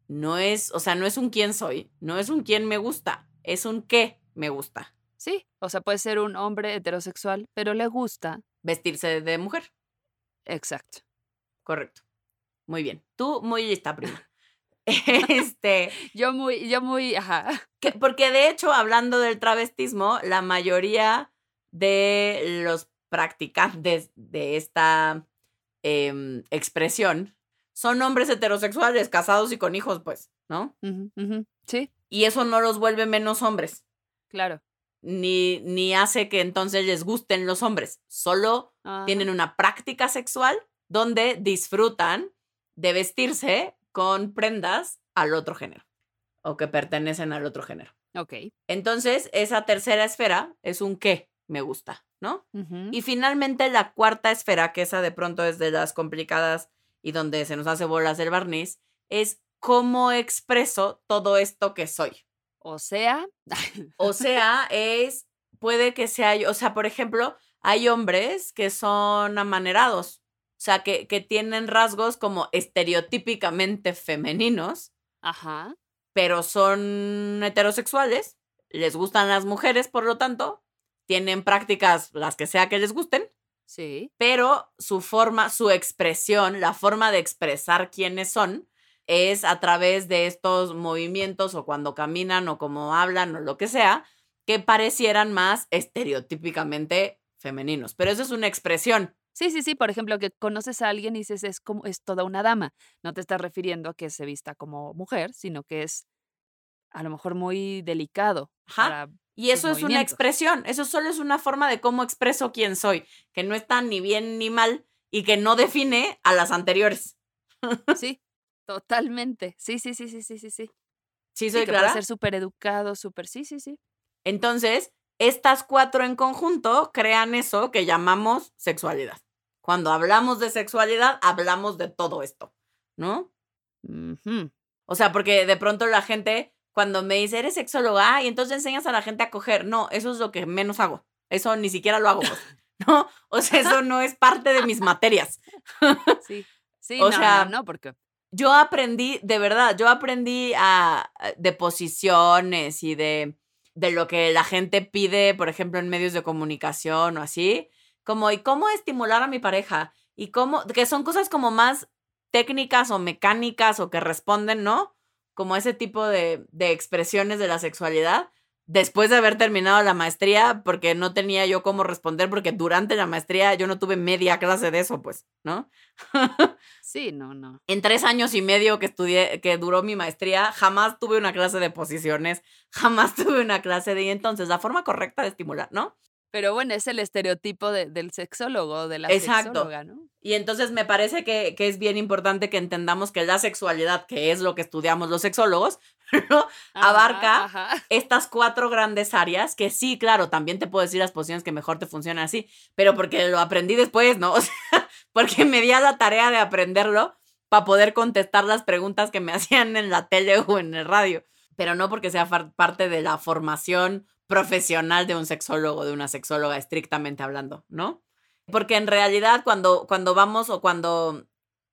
No 0.08 0.38
es, 0.38 0.72
o 0.72 0.80
sea, 0.80 0.96
no 0.96 1.06
es 1.06 1.16
un 1.16 1.30
quién 1.30 1.54
soy, 1.54 1.92
no 2.00 2.18
es 2.18 2.30
un 2.30 2.42
quién 2.42 2.66
me 2.66 2.78
gusta, 2.78 3.28
es 3.44 3.64
un 3.64 3.82
qué 3.82 4.20
me 4.34 4.48
gusta. 4.48 4.94
Sí, 5.16 5.46
o 5.60 5.68
sea, 5.68 5.82
puede 5.82 5.98
ser 5.98 6.18
un 6.18 6.34
hombre 6.34 6.74
heterosexual, 6.74 7.48
pero 7.54 7.74
le 7.74 7.86
gusta. 7.86 8.40
Vestirse 8.62 9.20
de 9.20 9.38
mujer, 9.38 9.72
Exacto. 10.44 11.00
correcto. 11.62 12.02
Muy 12.66 12.82
bien. 12.82 13.04
Tú 13.16 13.40
muy 13.42 13.66
lista, 13.66 13.94
prima. 13.94 14.29
Este, 15.28 15.90
Yo 16.14 16.32
muy, 16.32 16.68
yo 16.68 16.80
muy, 16.80 17.14
ajá. 17.14 17.46
Que- 17.80 17.92
porque 17.92 18.30
de 18.30 18.48
hecho, 18.48 18.72
hablando 18.72 19.18
del 19.18 19.38
travestismo, 19.38 20.18
la 20.22 20.42
mayoría 20.42 21.32
de 21.72 22.60
los 22.64 22.88
practicantes 23.10 24.10
de 24.16 24.56
esta 24.56 25.26
em, 25.82 26.44
expresión 26.50 27.36
son 27.74 28.02
hombres 28.02 28.28
heterosexuales, 28.28 29.08
casados 29.08 29.52
y 29.52 29.58
con 29.58 29.74
hijos, 29.74 30.00
pues, 30.04 30.30
¿no? 30.48 30.76
Sí, 31.66 31.90
Y 32.08 32.24
eso 32.24 32.44
no 32.44 32.60
los 32.60 32.78
vuelve 32.78 33.06
menos 33.06 33.42
hombres. 33.42 33.84
claro. 34.28 34.60
ni, 35.02 35.60
ni 35.60 35.94
hace 35.94 36.28
que 36.28 36.42
entonces 36.42 36.84
les 36.84 37.04
gusten 37.04 37.46
los 37.46 37.62
hombres. 37.62 38.00
Solo 38.08 38.74
tienen 39.06 39.30
una 39.30 39.56
práctica 39.56 40.08
sexual 40.08 40.58
donde 40.88 41.36
disfrutan 41.40 42.30
de 42.76 42.92
vestirse 42.92 43.76
con 43.92 44.32
prendas 44.32 45.00
al 45.14 45.34
otro 45.34 45.54
género 45.54 45.84
o 46.42 46.56
que 46.56 46.68
pertenecen 46.68 47.32
al 47.32 47.44
otro 47.44 47.62
género. 47.62 47.94
Ok. 48.14 48.34
Entonces, 48.66 49.28
esa 49.32 49.64
tercera 49.66 50.04
esfera 50.04 50.54
es 50.62 50.80
un 50.80 50.96
qué 50.96 51.30
me 51.46 51.60
gusta, 51.60 52.06
¿no? 52.20 52.46
Y 52.92 53.02
finalmente 53.02 53.68
la 53.70 53.92
cuarta 53.92 54.30
esfera, 54.30 54.72
que 54.72 54.82
esa 54.82 55.02
de 55.02 55.10
pronto 55.10 55.44
es 55.44 55.58
de 55.58 55.70
las 55.70 55.92
complicadas 55.92 56.70
y 57.02 57.12
donde 57.12 57.44
se 57.44 57.56
nos 57.56 57.66
hace 57.66 57.84
bolas 57.84 58.18
el 58.20 58.30
barniz, 58.30 58.80
es 59.08 59.42
cómo 59.58 60.12
expreso 60.12 61.02
todo 61.06 61.36
esto 61.36 61.74
que 61.74 61.86
soy. 61.86 62.24
O 62.58 62.78
sea, 62.78 63.26
O 63.96 64.12
sea, 64.12 64.66
es, 64.70 65.26
puede 65.58 65.92
que 65.92 66.08
sea, 66.08 66.34
o 66.48 66.54
sea, 66.54 66.72
por 66.72 66.86
ejemplo, 66.86 67.36
hay 67.60 67.88
hombres 67.88 68.52
que 68.52 68.70
son 68.70 69.36
amanerados, 69.38 70.19
o 70.60 70.62
sea, 70.62 70.82
que, 70.82 71.06
que 71.06 71.22
tienen 71.22 71.68
rasgos 71.68 72.18
como 72.18 72.50
estereotípicamente 72.52 73.94
femeninos, 73.94 74.92
ajá. 75.22 75.74
pero 76.12 76.42
son 76.42 77.40
heterosexuales, 77.42 78.36
les 78.68 78.94
gustan 78.94 79.28
las 79.28 79.46
mujeres, 79.46 79.88
por 79.88 80.04
lo 80.04 80.18
tanto, 80.18 80.62
tienen 81.06 81.42
prácticas 81.44 82.10
las 82.12 82.36
que 82.36 82.46
sea 82.46 82.68
que 82.68 82.78
les 82.78 82.92
gusten, 82.92 83.30
Sí. 83.64 84.12
pero 84.18 84.70
su 84.78 85.00
forma, 85.00 85.48
su 85.48 85.70
expresión, 85.70 86.60
la 86.60 86.74
forma 86.74 87.10
de 87.10 87.18
expresar 87.18 87.90
quiénes 87.90 88.30
son, 88.30 88.68
es 89.06 89.44
a 89.44 89.60
través 89.60 90.08
de 90.08 90.26
estos 90.26 90.74
movimientos 90.74 91.54
o 91.54 91.64
cuando 91.64 91.94
caminan 91.94 92.48
o 92.48 92.58
como 92.58 92.94
hablan 92.94 93.34
o 93.34 93.40
lo 93.40 93.56
que 93.56 93.66
sea, 93.66 94.04
que 94.46 94.58
parecieran 94.58 95.32
más 95.32 95.68
estereotípicamente 95.70 97.20
femeninos. 97.38 97.94
Pero 97.94 98.10
eso 98.10 98.22
es 98.22 98.30
una 98.30 98.46
expresión. 98.46 99.16
Sí, 99.32 99.50
sí, 99.50 99.62
sí. 99.62 99.74
Por 99.74 99.90
ejemplo, 99.90 100.18
que 100.18 100.30
conoces 100.30 100.82
a 100.82 100.88
alguien 100.88 101.16
y 101.16 101.20
dices 101.20 101.44
es 101.44 101.60
como 101.60 101.84
es 101.86 102.02
toda 102.02 102.24
una 102.24 102.42
dama. 102.42 102.72
No 103.02 103.12
te 103.14 103.20
estás 103.20 103.40
refiriendo 103.40 103.90
a 103.90 103.94
que 103.94 104.10
se 104.10 104.26
vista 104.26 104.54
como 104.54 104.92
mujer, 104.94 105.32
sino 105.32 105.62
que 105.64 105.82
es 105.82 106.06
a 106.90 107.02
lo 107.02 107.10
mejor 107.10 107.34
muy 107.34 107.82
delicado. 107.82 108.50
Ajá. 108.66 108.82
para- 108.82 109.08
Y 109.36 109.50
eso 109.52 109.70
es 109.70 109.82
una 109.82 110.00
expresión. 110.02 110.62
Eso 110.66 110.84
solo 110.84 111.08
es 111.08 111.18
una 111.18 111.38
forma 111.38 111.68
de 111.70 111.80
cómo 111.80 112.02
expreso 112.02 112.52
quién 112.52 112.76
soy, 112.76 113.06
que 113.32 113.42
no 113.42 113.54
está 113.54 113.80
ni 113.80 114.00
bien 114.00 114.38
ni 114.38 114.50
mal 114.50 114.84
y 115.10 115.22
que 115.24 115.36
no 115.38 115.56
define 115.56 116.18
a 116.24 116.34
las 116.34 116.50
anteriores. 116.50 117.16
Sí, 117.96 118.20
totalmente. 118.66 119.54
Sí, 119.58 119.78
sí, 119.78 119.94
sí, 119.94 120.08
sí, 120.08 120.22
sí, 120.22 120.38
sí, 120.38 120.50
sí. 120.50 120.66
¿Sí 121.34 121.46
Sí, 121.46 121.50
soy 121.50 121.60
que 121.62 121.66
clara? 121.68 121.80
puede 121.88 121.92
ser 121.94 122.04
súper 122.04 122.34
educado, 122.34 122.94
súper. 122.94 123.26
Sí, 123.28 123.44
sí, 123.44 123.60
sí. 123.60 123.78
Entonces, 124.24 124.92
estas 125.20 125.62
cuatro 125.62 126.04
en 126.04 126.16
conjunto 126.16 126.90
crean 126.92 127.34
eso 127.34 127.70
que 127.70 127.84
llamamos 127.84 128.54
sexualidad. 128.56 129.18
Cuando 129.60 129.92
hablamos 129.92 130.40
de 130.40 130.48
sexualidad, 130.48 131.18
hablamos 131.22 131.76
de 131.76 131.88
todo 131.88 132.22
esto, 132.22 132.54
¿no? 132.96 133.30
O 134.86 134.94
sea, 134.94 135.12
porque 135.12 135.44
de 135.44 135.56
pronto 135.58 135.86
la 135.86 136.00
gente, 136.00 136.54
cuando 136.72 137.02
me 137.02 137.16
dice, 137.16 137.38
eres 137.38 137.54
sexóloga, 137.54 138.16
ah, 138.16 138.22
y 138.22 138.28
entonces 138.28 138.56
enseñas 138.56 138.86
a 138.86 138.92
la 138.92 139.02
gente 139.02 139.22
a 139.22 139.30
coger. 139.30 139.66
No, 139.66 139.88
eso 139.90 140.10
es 140.10 140.18
lo 140.18 140.32
que 140.32 140.46
menos 140.46 140.80
hago. 140.80 141.04
Eso 141.28 141.54
ni 141.54 141.68
siquiera 141.68 142.00
lo 142.00 142.08
hago, 142.08 142.20
pues, 142.20 142.40
¿no? 142.86 143.06
O 143.28 143.42
sea, 143.42 143.60
eso 143.60 143.82
no 143.82 144.00
es 144.00 144.14
parte 144.16 144.52
de 144.52 144.62
mis 144.62 144.80
materias. 144.80 145.40
Sí. 146.26 146.46
Sí, 146.80 147.00
O 147.00 147.10
no, 147.10 147.16
sea, 147.16 147.44
no, 147.44 147.58
no, 147.58 147.64
porque 147.64 147.94
yo 148.32 148.52
aprendí, 148.52 149.20
de 149.22 149.38
verdad, 149.38 149.76
yo 149.76 149.88
aprendí 149.88 150.54
a, 150.56 151.12
de 151.36 151.52
posiciones 151.52 152.82
y 152.82 152.94
de, 152.94 153.36
de 153.80 153.90
lo 153.92 154.06
que 154.06 154.30
la 154.30 154.44
gente 154.44 154.82
pide, 154.82 155.34
por 155.34 155.48
ejemplo, 155.48 155.80
en 155.80 155.88
medios 155.88 156.12
de 156.12 156.22
comunicación 156.22 157.16
o 157.16 157.22
así, 157.22 157.70
como, 158.04 158.30
¿y 158.30 158.38
cómo 158.38 158.68
estimular 158.68 159.22
a 159.22 159.26
mi 159.26 159.38
pareja? 159.38 159.94
Y 160.16 160.30
cómo, 160.32 160.66
que 160.66 160.84
son 160.84 161.02
cosas 161.02 161.30
como 161.30 161.50
más 161.50 161.88
técnicas 162.30 162.90
o 162.90 162.98
mecánicas 162.98 163.80
o 163.80 163.88
que 163.88 163.98
responden, 163.98 164.64
¿no? 164.64 164.94
Como 165.32 165.56
ese 165.56 165.72
tipo 165.72 166.06
de, 166.06 166.44
de 166.52 166.72
expresiones 166.72 167.38
de 167.38 167.48
la 167.48 167.58
sexualidad. 167.58 168.30
Después 168.66 169.08
de 169.08 169.16
haber 169.16 169.38
terminado 169.38 169.82
la 169.82 169.94
maestría, 169.94 170.60
porque 170.62 170.94
no 170.94 171.14
tenía 171.14 171.46
yo 171.46 171.62
cómo 171.62 171.82
responder, 171.82 172.28
porque 172.28 172.52
durante 172.52 172.96
la 172.96 173.06
maestría 173.06 173.54
yo 173.54 173.66
no 173.66 173.78
tuve 173.78 173.96
media 173.96 174.38
clase 174.38 174.70
de 174.70 174.80
eso, 174.80 175.00
pues, 175.00 175.26
¿no? 175.42 175.70
sí, 176.82 177.12
no, 177.12 177.34
no. 177.34 177.60
en 177.66 177.82
tres 177.82 178.04
años 178.04 178.34
y 178.34 178.42
medio 178.42 178.78
que 178.78 178.86
estudié, 178.86 179.40
que 179.40 179.56
duró 179.58 179.82
mi 179.82 179.96
maestría, 179.96 180.52
jamás 180.52 180.98
tuve 180.98 181.18
una 181.18 181.32
clase 181.32 181.58
de 181.60 181.70
posiciones, 181.70 182.42
jamás 182.70 183.14
tuve 183.16 183.40
una 183.40 183.62
clase 183.62 183.94
de... 183.94 184.02
Y 184.04 184.08
entonces, 184.10 184.48
la 184.48 184.58
forma 184.58 184.84
correcta 184.84 185.22
de 185.22 185.28
estimular, 185.28 185.68
¿no? 185.72 185.96
Pero 186.32 186.54
bueno, 186.54 186.74
es 186.74 186.86
el 186.86 187.00
estereotipo 187.00 187.72
de- 187.72 187.86
del 187.86 188.12
sexólogo, 188.12 188.86
de 188.86 189.00
la 189.00 189.08
Exacto. 189.10 189.48
sexóloga, 189.52 189.82
¿no? 189.84 189.98
Y 190.22 190.34
entonces 190.34 190.70
me 190.70 190.84
parece 190.84 191.24
que, 191.24 191.54
que 191.56 191.66
es 191.66 191.78
bien 191.78 191.96
importante 191.96 192.50
que 192.50 192.58
entendamos 192.58 193.10
que 193.10 193.24
la 193.24 193.38
sexualidad, 193.38 194.06
que 194.06 194.30
es 194.30 194.40
lo 194.40 194.54
que 194.54 194.60
estudiamos 194.62 195.08
los 195.10 195.22
sexólogos, 195.22 195.80
¿no? 196.30 196.46
Ajá, 196.74 196.90
Abarca 196.90 197.44
ajá. 197.44 197.84
estas 197.88 198.28
cuatro 198.28 198.70
grandes 198.70 199.12
áreas, 199.14 199.56
que 199.56 199.70
sí, 199.70 199.98
claro, 199.98 200.28
también 200.28 200.58
te 200.60 200.66
puedo 200.68 200.82
decir 200.84 201.00
las 201.00 201.10
posiciones 201.10 201.42
que 201.42 201.52
mejor 201.52 201.78
te 201.80 201.86
funcionan 201.86 202.24
así, 202.24 202.48
pero 202.76 202.94
porque 202.94 203.28
lo 203.28 203.38
aprendí 203.40 203.74
después, 203.74 204.18
¿no? 204.18 204.32
O 204.34 204.40
sea, 204.40 204.88
porque 205.12 205.44
me 205.44 205.60
di 205.60 205.72
a 205.72 205.80
la 205.80 205.98
tarea 205.98 206.30
de 206.30 206.38
aprenderlo 206.38 207.16
para 207.48 207.64
poder 207.64 207.94
contestar 207.94 208.44
las 208.44 208.62
preguntas 208.62 209.10
que 209.10 209.20
me 209.20 209.32
hacían 209.34 209.76
en 209.76 209.90
la 209.90 210.08
tele 210.08 210.38
o 210.38 210.58
en 210.58 210.74
el 210.74 210.84
radio, 210.84 211.24
pero 211.56 211.74
no 211.74 211.88
porque 211.88 212.10
sea 212.10 212.26
parte 212.26 212.88
de 212.88 213.02
la 213.02 213.18
formación 213.18 214.06
profesional 214.26 215.06
de 215.06 215.16
un 215.16 215.26
sexólogo, 215.26 215.84
de 215.84 215.92
una 215.92 216.08
sexóloga 216.08 216.56
estrictamente 216.56 217.22
hablando, 217.22 217.64
¿no? 217.68 218.02
Porque 218.46 218.76
en 218.76 218.86
realidad 218.86 219.42
cuando, 219.44 219.86
cuando 219.86 220.14
vamos 220.14 220.50
o 220.50 220.60
cuando, 220.60 221.26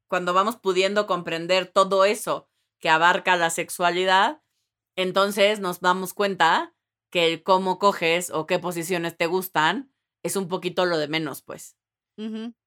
cuando 0.08 0.34
vamos 0.34 0.58
pudiendo 0.58 1.06
comprender 1.08 1.68
todo 1.68 2.04
eso 2.04 2.50
que 2.80 2.90
abarca 2.90 3.36
la 3.36 3.50
sexualidad, 3.50 4.42
entonces 4.96 5.60
nos 5.60 5.82
damos 5.82 6.14
cuenta 6.14 6.74
que 7.12 7.32
el 7.32 7.44
cómo 7.44 7.80
coges 7.80 8.32
o 8.32 8.46
qué 8.48 8.60
posiciones 8.60 9.16
te 9.16 9.28
gustan 9.28 9.92
es 10.24 10.36
un 10.36 10.48
poquito 10.48 10.86
lo 10.86 10.98
de 10.98 11.08
menos, 11.08 11.42
pues. 11.42 11.78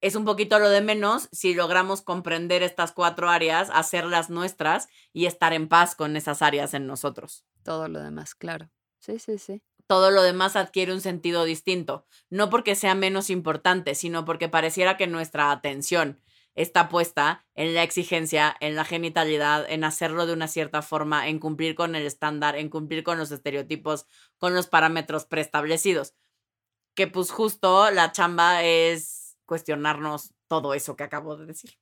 Es 0.01 0.15
un 0.15 0.25
poquito 0.25 0.59
lo 0.59 0.69
de 0.69 0.81
menos 0.81 1.29
si 1.33 1.55
logramos 1.55 2.03
comprender 2.03 2.63
estas 2.63 2.93
cuatro 2.93 3.29
áreas, 3.29 3.69
hacerlas 3.73 4.31
nuestras 4.31 4.89
y 5.13 5.27
estar 5.27 5.53
en 5.53 5.69
paz 5.69 5.97
con 5.97 6.17
esas 6.17 6.41
áreas 6.41 6.73
en 6.73 6.87
nosotros. 6.87 7.45
Todo 7.65 7.89
lo 7.89 8.01
demás, 8.01 8.35
claro. 8.35 8.71
Sí, 9.01 9.19
sí, 9.19 9.39
sí. 9.39 9.63
Todo 9.89 10.13
lo 10.13 10.23
demás 10.23 10.55
adquiere 10.55 10.93
un 10.93 11.01
sentido 11.01 11.43
distinto, 11.43 12.07
no 12.29 12.49
porque 12.49 12.77
sea 12.77 12.95
menos 12.95 13.29
importante, 13.29 13.97
sino 13.97 14.25
porque 14.25 14.49
pareciera 14.49 14.97
que 14.97 15.09
nuestra 15.09 15.51
atención 15.51 16.21
está 16.55 16.89
puesta 16.89 17.45
en 17.55 17.75
la 17.75 17.83
exigencia, 17.83 18.57
en 18.61 18.77
la 18.77 18.85
genitalidad, 18.85 19.69
en 19.69 19.83
hacerlo 19.83 20.27
de 20.27 20.33
una 20.33 20.47
cierta 20.47 20.83
forma, 20.83 21.29
en 21.29 21.41
cumplir 21.41 21.75
con 21.75 21.97
el 21.97 22.07
estándar, 22.07 22.57
en 22.57 22.69
cumplir 22.69 23.03
con 23.03 23.19
los 23.19 23.33
estereotipos, 23.33 24.07
con 24.39 24.55
los 24.55 24.69
parámetros 24.69 25.25
preestablecidos. 25.25 26.15
Que 26.95 27.07
pues 27.07 27.31
justo 27.31 27.91
la 27.91 28.13
chamba 28.13 28.63
es 28.63 29.20
cuestionarnos 29.51 30.33
todo 30.49 30.75
eso 30.75 30.97
que 30.97 31.05
acabo 31.05 31.37
de 31.37 31.47
decir. 31.47 31.73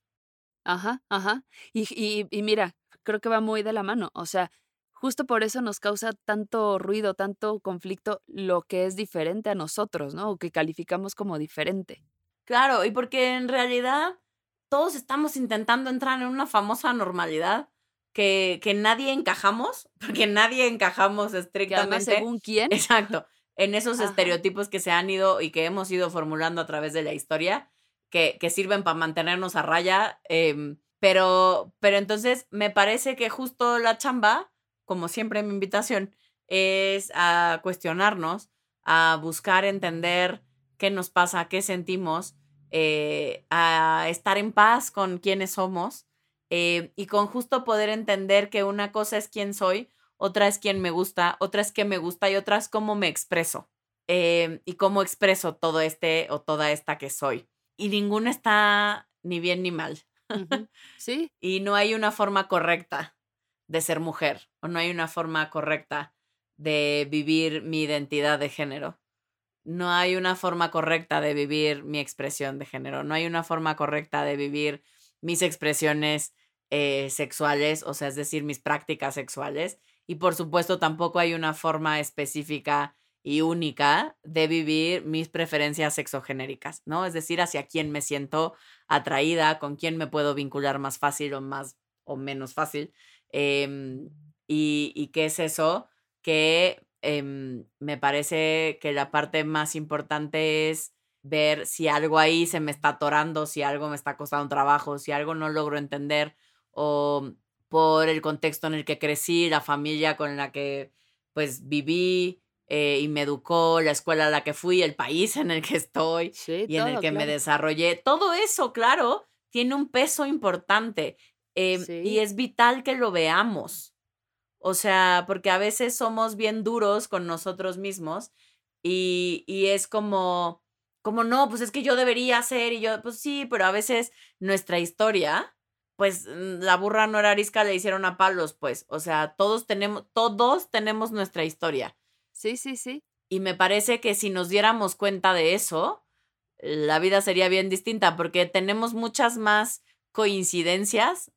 Ajá, 0.64 1.02
ajá. 1.09 1.44
Y, 1.72 1.83
y, 1.90 2.26
y 2.31 2.42
mira, 2.42 2.76
creo 3.02 3.20
que 3.20 3.28
va 3.28 3.40
muy 3.40 3.62
de 3.62 3.72
la 3.72 3.83
mano. 3.83 4.11
O 4.14 4.26
sea, 4.26 4.50
justo 4.92 5.24
por 5.26 5.42
eso 5.42 5.62
nos 5.62 5.81
causa 5.81 6.12
tanto 6.24 6.78
ruido, 6.78 7.14
tanto 7.14 7.61
conflicto 7.61 8.22
lo 8.26 8.62
que 8.62 8.85
es 8.87 8.96
diferente 8.96 9.50
a 9.50 9.54
nosotros, 9.54 10.14
¿no? 10.14 10.31
O 10.31 10.37
que 10.38 10.50
calificamos 10.50 11.14
como 11.14 11.38
diferente. 11.38 12.04
Claro, 12.44 12.85
y 12.85 12.90
porque 12.90 13.35
en 13.35 13.48
realidad 13.48 14.18
todos 14.70 14.94
estamos 14.94 15.37
intentando 15.37 15.90
entrar 15.90 16.20
en 16.22 16.28
una 16.28 16.46
famosa 16.46 16.92
normalidad 16.92 17.68
que, 18.14 18.59
que 18.62 18.74
nadie 18.74 19.12
encajamos, 19.12 19.88
porque 20.00 20.26
nadie 20.26 20.66
encajamos 20.66 21.35
Que 21.66 21.74
además, 21.76 22.04
estrictamente. 22.04 22.04
según 22.04 22.38
quién, 22.40 22.70
Exacto, 22.70 23.26
en 23.59 23.75
esos 23.75 23.99
Ajá. 23.99 24.09
estereotipos 24.09 24.68
que 24.68 24.81
se 24.81 24.90
han 24.90 25.11
ido 25.11 25.42
y 25.42 25.51
que 25.51 25.66
hemos 25.66 25.90
ido 25.90 26.09
formulando 26.11 26.62
a 26.62 26.66
través 26.66 26.92
de 26.94 27.03
la 27.03 27.12
historia, 27.12 27.71
que, 28.09 28.38
que 28.40 28.49
sirven 28.49 28.85
para 28.85 28.94
mantenernos 28.94 29.57
a 29.57 29.62
raya. 29.62 30.21
em, 30.29 30.79
pero, 31.01 31.75
pero 31.81 31.97
entonces 31.97 32.47
me 32.51 32.71
parece 32.71 33.14
que 33.16 33.29
justo 33.29 33.79
la 33.79 33.99
chamba, 33.99 34.51
como 34.85 35.09
siempre 35.09 35.42
mi 35.42 35.53
invitación, 35.53 36.14
es 36.47 37.12
a 37.14 37.61
cuestionarnos, 37.62 38.49
a 38.85 39.18
buscar 39.21 39.64
entender 39.64 40.42
qué 40.79 40.90
nos 40.90 41.11
pasa, 41.11 41.49
qué 41.49 41.61
sentimos, 41.61 42.37
eh, 42.71 43.44
a 43.51 44.07
estar 44.09 44.38
en 44.38 44.53
paz 44.53 44.90
con 44.90 45.18
quiénes 45.18 45.53
somos 45.53 46.07
eh, 46.51 46.92
y 46.97 47.07
con 47.07 47.27
justo 47.27 47.64
poder 47.64 47.88
entender 47.88 48.51
que 48.51 48.64
una 48.64 48.92
cosa 48.92 49.16
es 49.18 49.29
quién 49.29 49.53
soy, 49.53 49.90
otra 50.18 50.46
es 50.46 50.59
quién 50.59 50.81
me 50.81 50.90
gusta, 50.90 51.37
otra 51.40 51.62
es 51.62 51.72
qué 51.72 51.85
me 51.85 51.98
gusta 51.98 52.31
y 52.31 52.37
otra 52.37 52.59
es 52.59 52.68
cómo 52.68 52.94
me 52.94 53.09
expreso 53.09 53.70
eh, 54.09 54.61
y 54.64 54.74
cómo 54.74 55.02
expreso 55.02 55.57
todo 55.57 55.81
este 55.81 56.26
o 56.31 56.40
toda 56.40 56.70
esta 56.72 56.98
que 56.98 57.09
soy. 57.09 57.48
Y 57.76 57.88
ninguna 57.88 58.31
está 58.31 59.09
ni 59.22 59.40
bien 59.40 59.62
ni 59.62 59.70
mal. 59.70 59.98
sí, 60.98 61.33
Y 61.40 61.61
no 61.61 61.74
hay 61.74 61.94
una 61.94 62.12
forma 62.12 62.48
correcta 62.48 63.16
de 63.68 63.81
ser 63.81 64.00
mujer 64.00 64.48
o 64.61 64.68
no 64.68 64.78
hay 64.78 64.90
una 64.90 65.09
forma 65.09 65.48
correcta 65.50 66.14
de 66.57 67.07
vivir 67.11 67.62
mi 67.62 67.83
identidad 67.83 68.38
de 68.38 68.48
género. 68.48 68.98
No 69.64 69.90
hay 69.90 70.16
una 70.16 70.35
forma 70.35 70.70
correcta 70.70 71.20
de 71.20 71.35
vivir 71.35 71.85
mi 71.85 72.00
expresión 72.00 72.59
de 72.59 72.66
género. 72.66 73.04
No 73.04 73.14
hay 73.14 73.26
una 73.26 73.44
forma 73.44 73.76
correcta 73.76 74.24
de 74.24 74.37
vivir 74.37 74.83
mis 75.20 75.42
expresiones 75.42 76.35
eh, 76.70 77.11
sexuales, 77.11 77.83
o 77.83 77.94
sea, 77.94 78.09
es 78.09 78.14
decir, 78.14 78.44
mis 78.44 78.59
prácticas 78.59 79.14
sexuales. 79.14 79.78
Y 80.09 80.14
por 80.16 80.35
supuesto, 80.35 80.79
tampoco 80.79 81.18
hay 81.18 81.35
una 81.35 81.53
forma 81.53 82.01
específica 82.01 82.97
y 83.23 83.42
única 83.42 84.16
de 84.23 84.49
vivir 84.49 85.05
mis 85.05 85.29
preferencias 85.29 85.94
sexogenéricas, 85.94 86.83
¿no? 86.87 87.05
Es 87.05 87.12
decir, 87.12 87.42
hacia 87.42 87.66
quién 87.66 87.90
me 87.90 88.01
siento 88.01 88.55
atraída, 88.88 89.59
con 89.59 89.77
quién 89.77 89.99
me 89.99 90.07
puedo 90.07 90.35
vincular 90.35 90.79
más 90.79 90.99
fácil 90.99 91.35
o 91.35 91.42
más 91.42 91.77
o 92.05 92.16
menos 92.16 92.55
fácil. 92.55 92.94
Em, 93.31 94.09
y, 94.47 95.11
qué 95.12 95.27
es 95.27 95.38
eso? 95.40 95.88
Que 96.23 96.81
em, 97.03 97.66
me 97.79 97.99
parece 97.99 98.79
que 98.81 98.92
la 98.92 99.11
parte 99.11 99.44
más 99.44 99.75
importante 99.77 100.71
es 100.71 100.94
ver 101.23 101.66
si 101.66 101.87
algo 101.88 102.18
ahí 102.18 102.47
se 102.47 102.61
me 102.61 102.71
está 102.71 102.90
atorando, 102.90 103.44
si 103.44 103.62
algo 103.62 103.90
me 103.90 103.97
está 103.97 104.16
costando 104.16 104.49
trabajo, 104.49 104.99
si 104.99 105.12
algo 105.12 105.35
no 105.35 105.51
logro 105.51 105.77
entender 105.77 106.35
o 106.71 107.35
por 107.68 108.09
el 108.09 108.20
contexto 108.20 108.66
en 108.66 108.74
el 108.74 108.85
que 108.85 108.98
crecí, 108.98 109.48
la 109.48 109.61
familia 109.61 110.16
con 110.16 110.37
la 110.37 110.52
que 110.52 110.92
pues 111.33 111.68
viví, 111.68 112.42
eh, 112.70 113.00
y 113.00 113.09
me 113.09 113.22
educó, 113.22 113.81
la 113.81 113.92
escuela 113.92 114.26
a 114.26 114.31
la 114.31 114.44
que 114.44 114.52
fui, 114.52 114.83
el 114.83 114.94
país 114.94 115.37
en 115.37 115.50
el 115.50 115.62
que 115.62 115.76
estoy 115.76 116.35
y 116.46 116.76
en 116.76 116.88
el 116.88 117.00
que 117.00 117.12
me 117.12 117.26
desarrollé. 117.26 117.96
Todo 117.96 118.35
eso, 118.35 118.74
claro, 118.74 119.26
tiene 119.50 119.74
un 119.74 119.88
peso 119.88 120.26
importante 120.26 121.16
em, 121.54 121.83
y 122.04 122.18
es 122.18 122.35
vital 122.35 122.83
que 122.83 122.94
lo 122.94 123.11
veamos. 123.11 123.94
O 124.59 124.74
sea, 124.74 125.24
porque 125.26 125.50
a 125.50 125.59
veces 125.59 125.96
somos 125.96 126.37
bien 126.37 126.62
duros 126.62 127.09
con 127.09 127.26
nosotros 127.26 127.78
mismos 127.78 128.33
y, 128.83 129.44
y 129.46 129.66
es 129.66 129.87
como, 129.87 130.62
como 131.00 131.24
no, 131.24 131.48
pues 131.48 131.62
es 131.62 131.70
que 131.70 131.83
yo 131.83 131.96
debería 131.96 132.42
ser 132.42 132.74
y 132.74 132.81
yo, 132.81 133.00
pues 133.00 133.18
sí, 133.18 133.46
pero 133.48 133.64
a 133.64 133.70
veces 133.70 134.12
nuestra 134.40 134.78
historia, 134.78 135.57
pues 135.98 136.26
mm, 136.26 136.61
la 136.62 136.76
burra 136.76 137.08
no 137.08 137.18
era 137.18 137.32
arisca, 137.32 137.64
le 137.64 137.74
hicieron 137.74 138.04
a 138.04 138.16
palos, 138.16 138.54
pues, 138.54 138.87
o 138.88 139.00
sea, 139.00 139.34
todos 139.37 139.66
tenemos, 139.66 140.06
todos 140.12 140.70
tenemos 140.70 141.11
nuestra 141.11 141.44
historia. 141.44 141.96
Sí, 142.32 142.56
sí, 142.56 142.76
sí. 142.76 143.02
Y 143.28 143.40
me 143.40 143.56
parece 143.56 144.00
que 144.00 144.14
si 144.14 144.30
nos 144.30 144.48
diéramos 144.48 144.94
cuenta 144.94 145.34
de 145.34 145.54
eso, 145.54 146.06
la 146.58 147.00
vida 147.00 147.20
sería 147.20 147.48
bien 147.48 147.68
distinta 147.68 148.14
porque 148.16 148.46
tenemos 148.46 148.94
muchas 148.94 149.38
más 149.38 149.82
coincidencias 150.12 151.32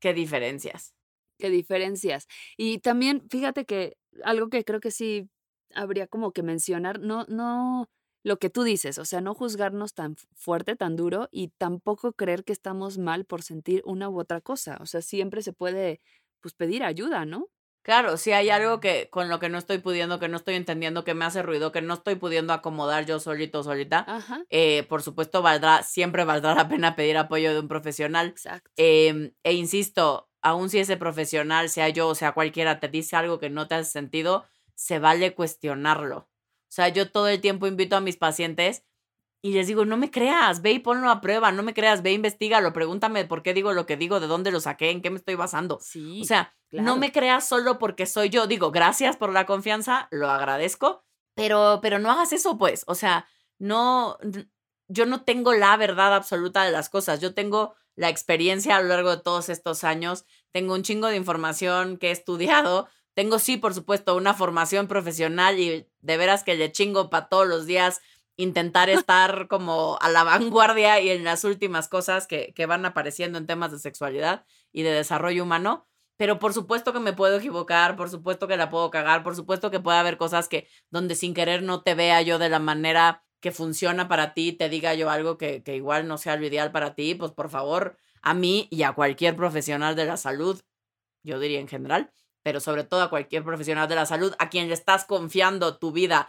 que 0.00 0.14
diferencias. 0.14 0.94
Que 1.38 1.50
diferencias. 1.50 2.26
Y 2.56 2.78
también, 2.78 3.28
fíjate 3.28 3.66
que 3.66 3.98
algo 4.24 4.48
que 4.48 4.64
creo 4.64 4.80
que 4.80 4.92
sí 4.92 5.28
habría 5.74 6.06
como 6.06 6.32
que 6.32 6.42
mencionar, 6.42 7.00
no, 7.00 7.26
no, 7.28 7.90
lo 8.26 8.38
que 8.40 8.50
tú 8.50 8.64
dices, 8.64 8.98
o 8.98 9.04
sea, 9.04 9.20
no 9.20 9.34
juzgarnos 9.34 9.94
tan 9.94 10.16
fuerte, 10.34 10.74
tan 10.76 10.96
duro 10.96 11.28
y 11.30 11.48
tampoco 11.58 12.12
creer 12.14 12.44
que 12.44 12.52
estamos 12.52 12.98
mal 12.98 13.24
por 13.24 13.42
sentir 13.42 13.82
una 13.86 14.08
u 14.10 14.18
otra 14.20 14.40
cosa. 14.40 14.78
O 14.80 14.86
sea, 14.86 15.00
siempre 15.02 15.42
se 15.42 15.52
puede, 15.52 16.00
pues, 16.40 16.52
pedir 16.54 16.82
ayuda, 16.84 17.24
¿no? 17.24 17.50
Claro, 17.84 18.16
si 18.16 18.32
hay 18.32 18.50
algo 18.50 18.80
que 18.80 19.08
con 19.10 19.28
lo 19.28 19.38
que 19.38 19.48
no 19.48 19.58
estoy 19.58 19.78
pudiendo, 19.78 20.18
que 20.18 20.26
no 20.28 20.36
estoy 20.38 20.56
entendiendo, 20.56 21.04
que 21.04 21.14
me 21.14 21.24
hace 21.24 21.42
ruido, 21.42 21.70
que 21.70 21.82
no 21.82 21.94
estoy 21.94 22.16
pudiendo 22.16 22.52
acomodar 22.52 23.06
yo 23.06 23.20
solito, 23.20 23.62
solita, 23.62 24.10
eh, 24.50 24.82
por 24.88 25.02
supuesto 25.02 25.40
valdrá, 25.40 25.84
siempre 25.84 26.24
valdrá 26.24 26.54
la 26.56 26.68
pena 26.68 26.96
pedir 26.96 27.16
apoyo 27.16 27.52
de 27.54 27.60
un 27.60 27.68
profesional. 27.68 28.34
Exacto. 28.34 28.70
Em, 28.76 29.34
e 29.44 29.52
insisto, 29.54 30.28
aun 30.42 30.68
si 30.68 30.80
ese 30.80 30.96
profesional, 30.96 31.68
sea 31.70 31.88
yo 31.90 32.08
o 32.08 32.14
sea 32.16 32.32
cualquiera, 32.32 32.80
te 32.80 32.88
dice 32.88 33.14
algo 33.16 33.38
que 33.38 33.50
no 33.50 33.68
te 33.68 33.76
hace 33.76 33.90
sentido, 33.92 34.44
se 34.74 34.98
vale 34.98 35.34
cuestionarlo. 35.34 36.28
O 36.68 36.72
sea, 36.76 36.88
yo 36.88 37.10
todo 37.10 37.28
el 37.28 37.40
tiempo 37.40 37.66
invito 37.66 37.96
a 37.96 38.00
mis 38.00 38.16
pacientes 38.16 38.84
y 39.42 39.52
les 39.52 39.66
digo, 39.68 39.84
no 39.84 39.96
me 39.96 40.10
creas, 40.10 40.60
ve 40.60 40.72
y 40.72 40.78
ponlo 40.80 41.08
a 41.08 41.20
prueba, 41.20 41.52
no 41.52 41.62
me 41.62 41.74
creas, 41.74 42.02
ve, 42.02 42.12
investigalo, 42.12 42.72
pregúntame 42.72 43.24
por 43.24 43.42
qué 43.42 43.54
digo 43.54 43.72
lo 43.72 43.86
que 43.86 43.96
digo, 43.96 44.18
de 44.18 44.26
dónde 44.26 44.50
lo 44.50 44.60
saqué, 44.60 44.90
en 44.90 45.02
qué 45.02 45.10
me 45.10 45.18
estoy 45.18 45.36
basando. 45.36 45.78
Sí. 45.80 46.22
O 46.22 46.24
sea, 46.24 46.54
no 46.72 46.96
me 46.96 47.12
creas 47.12 47.46
solo 47.46 47.78
porque 47.78 48.06
soy 48.06 48.28
yo. 48.28 48.46
Digo, 48.46 48.72
gracias 48.72 49.16
por 49.16 49.32
la 49.32 49.46
confianza, 49.46 50.08
lo 50.10 50.28
agradezco, 50.28 51.04
pero, 51.34 51.78
pero 51.80 51.98
no 51.98 52.10
hagas 52.10 52.32
eso, 52.32 52.58
pues. 52.58 52.82
O 52.88 52.94
sea, 52.94 53.28
no, 53.58 54.18
yo 54.88 55.06
no 55.06 55.22
tengo 55.22 55.52
la 55.52 55.76
verdad 55.76 56.14
absoluta 56.14 56.64
de 56.64 56.72
las 56.72 56.88
cosas. 56.88 57.20
Yo 57.20 57.34
tengo 57.34 57.76
la 57.94 58.08
experiencia 58.08 58.76
a 58.76 58.82
lo 58.82 58.88
largo 58.88 59.10
de 59.10 59.22
todos 59.22 59.48
estos 59.48 59.84
años, 59.84 60.24
tengo 60.52 60.74
un 60.74 60.82
chingo 60.82 61.06
de 61.08 61.16
información 61.16 61.96
que 61.98 62.08
he 62.08 62.12
estudiado. 62.12 62.88
Tengo, 63.16 63.38
sí, 63.38 63.56
por 63.56 63.72
supuesto, 63.72 64.14
una 64.14 64.34
formación 64.34 64.88
profesional 64.88 65.58
y 65.58 65.88
de 66.02 66.16
veras 66.18 66.44
que 66.44 66.54
le 66.54 66.70
chingo 66.70 67.08
para 67.08 67.30
todos 67.30 67.48
los 67.48 67.64
días 67.64 68.02
intentar 68.36 68.90
estar 68.90 69.48
como 69.48 69.96
a 70.02 70.10
la 70.10 70.22
vanguardia 70.22 71.00
y 71.00 71.08
en 71.08 71.24
las 71.24 71.42
últimas 71.44 71.88
cosas 71.88 72.26
que, 72.26 72.52
que, 72.54 72.66
van 72.66 72.84
apareciendo 72.84 73.38
en 73.38 73.46
temas 73.46 73.72
de 73.72 73.78
sexualidad 73.78 74.44
y 74.70 74.82
de 74.82 74.90
desarrollo 74.90 75.44
humano. 75.44 75.86
Pero 76.18 76.38
por 76.38 76.52
supuesto 76.52 76.92
que 76.92 77.00
me 77.00 77.14
puedo 77.14 77.38
equivocar, 77.38 77.96
por 77.96 78.10
supuesto 78.10 78.48
que 78.48 78.58
la 78.58 78.68
puedo 78.68 78.90
cagar, 78.90 79.22
por 79.22 79.34
supuesto 79.34 79.70
que 79.70 79.80
puede 79.80 79.96
haber 79.96 80.18
cosas 80.18 80.46
que 80.46 80.68
donde 80.90 81.14
sin 81.14 81.32
querer 81.32 81.62
no 81.62 81.82
te 81.82 81.94
vea 81.94 82.20
yo 82.20 82.38
de 82.38 82.50
la 82.50 82.58
manera 82.58 83.24
que 83.40 83.50
funciona 83.50 84.08
para 84.08 84.34
ti, 84.34 84.52
te 84.52 84.68
diga 84.68 84.92
yo 84.92 85.08
algo 85.08 85.38
que, 85.38 85.62
que 85.62 85.74
igual 85.74 86.06
no 86.06 86.18
sea 86.18 86.36
lo 86.36 86.44
ideal 86.44 86.70
para 86.70 86.94
ti, 86.94 87.14
pues 87.14 87.32
por 87.32 87.48
favor, 87.48 87.96
a 88.20 88.34
mí 88.34 88.68
y 88.70 88.82
a 88.82 88.92
cualquier 88.92 89.36
profesional 89.36 89.96
de 89.96 90.04
la 90.04 90.18
salud, 90.18 90.60
yo 91.22 91.38
diría 91.38 91.60
en 91.60 91.68
general, 91.68 92.12
pero 92.46 92.60
sobre 92.60 92.84
todo 92.84 93.02
a 93.02 93.10
cualquier 93.10 93.42
profesional 93.42 93.88
de 93.88 93.96
la 93.96 94.06
salud 94.06 94.32
a 94.38 94.48
quien 94.50 94.68
le 94.68 94.74
estás 94.74 95.04
confiando 95.04 95.78
tu 95.78 95.90
vida 95.90 96.28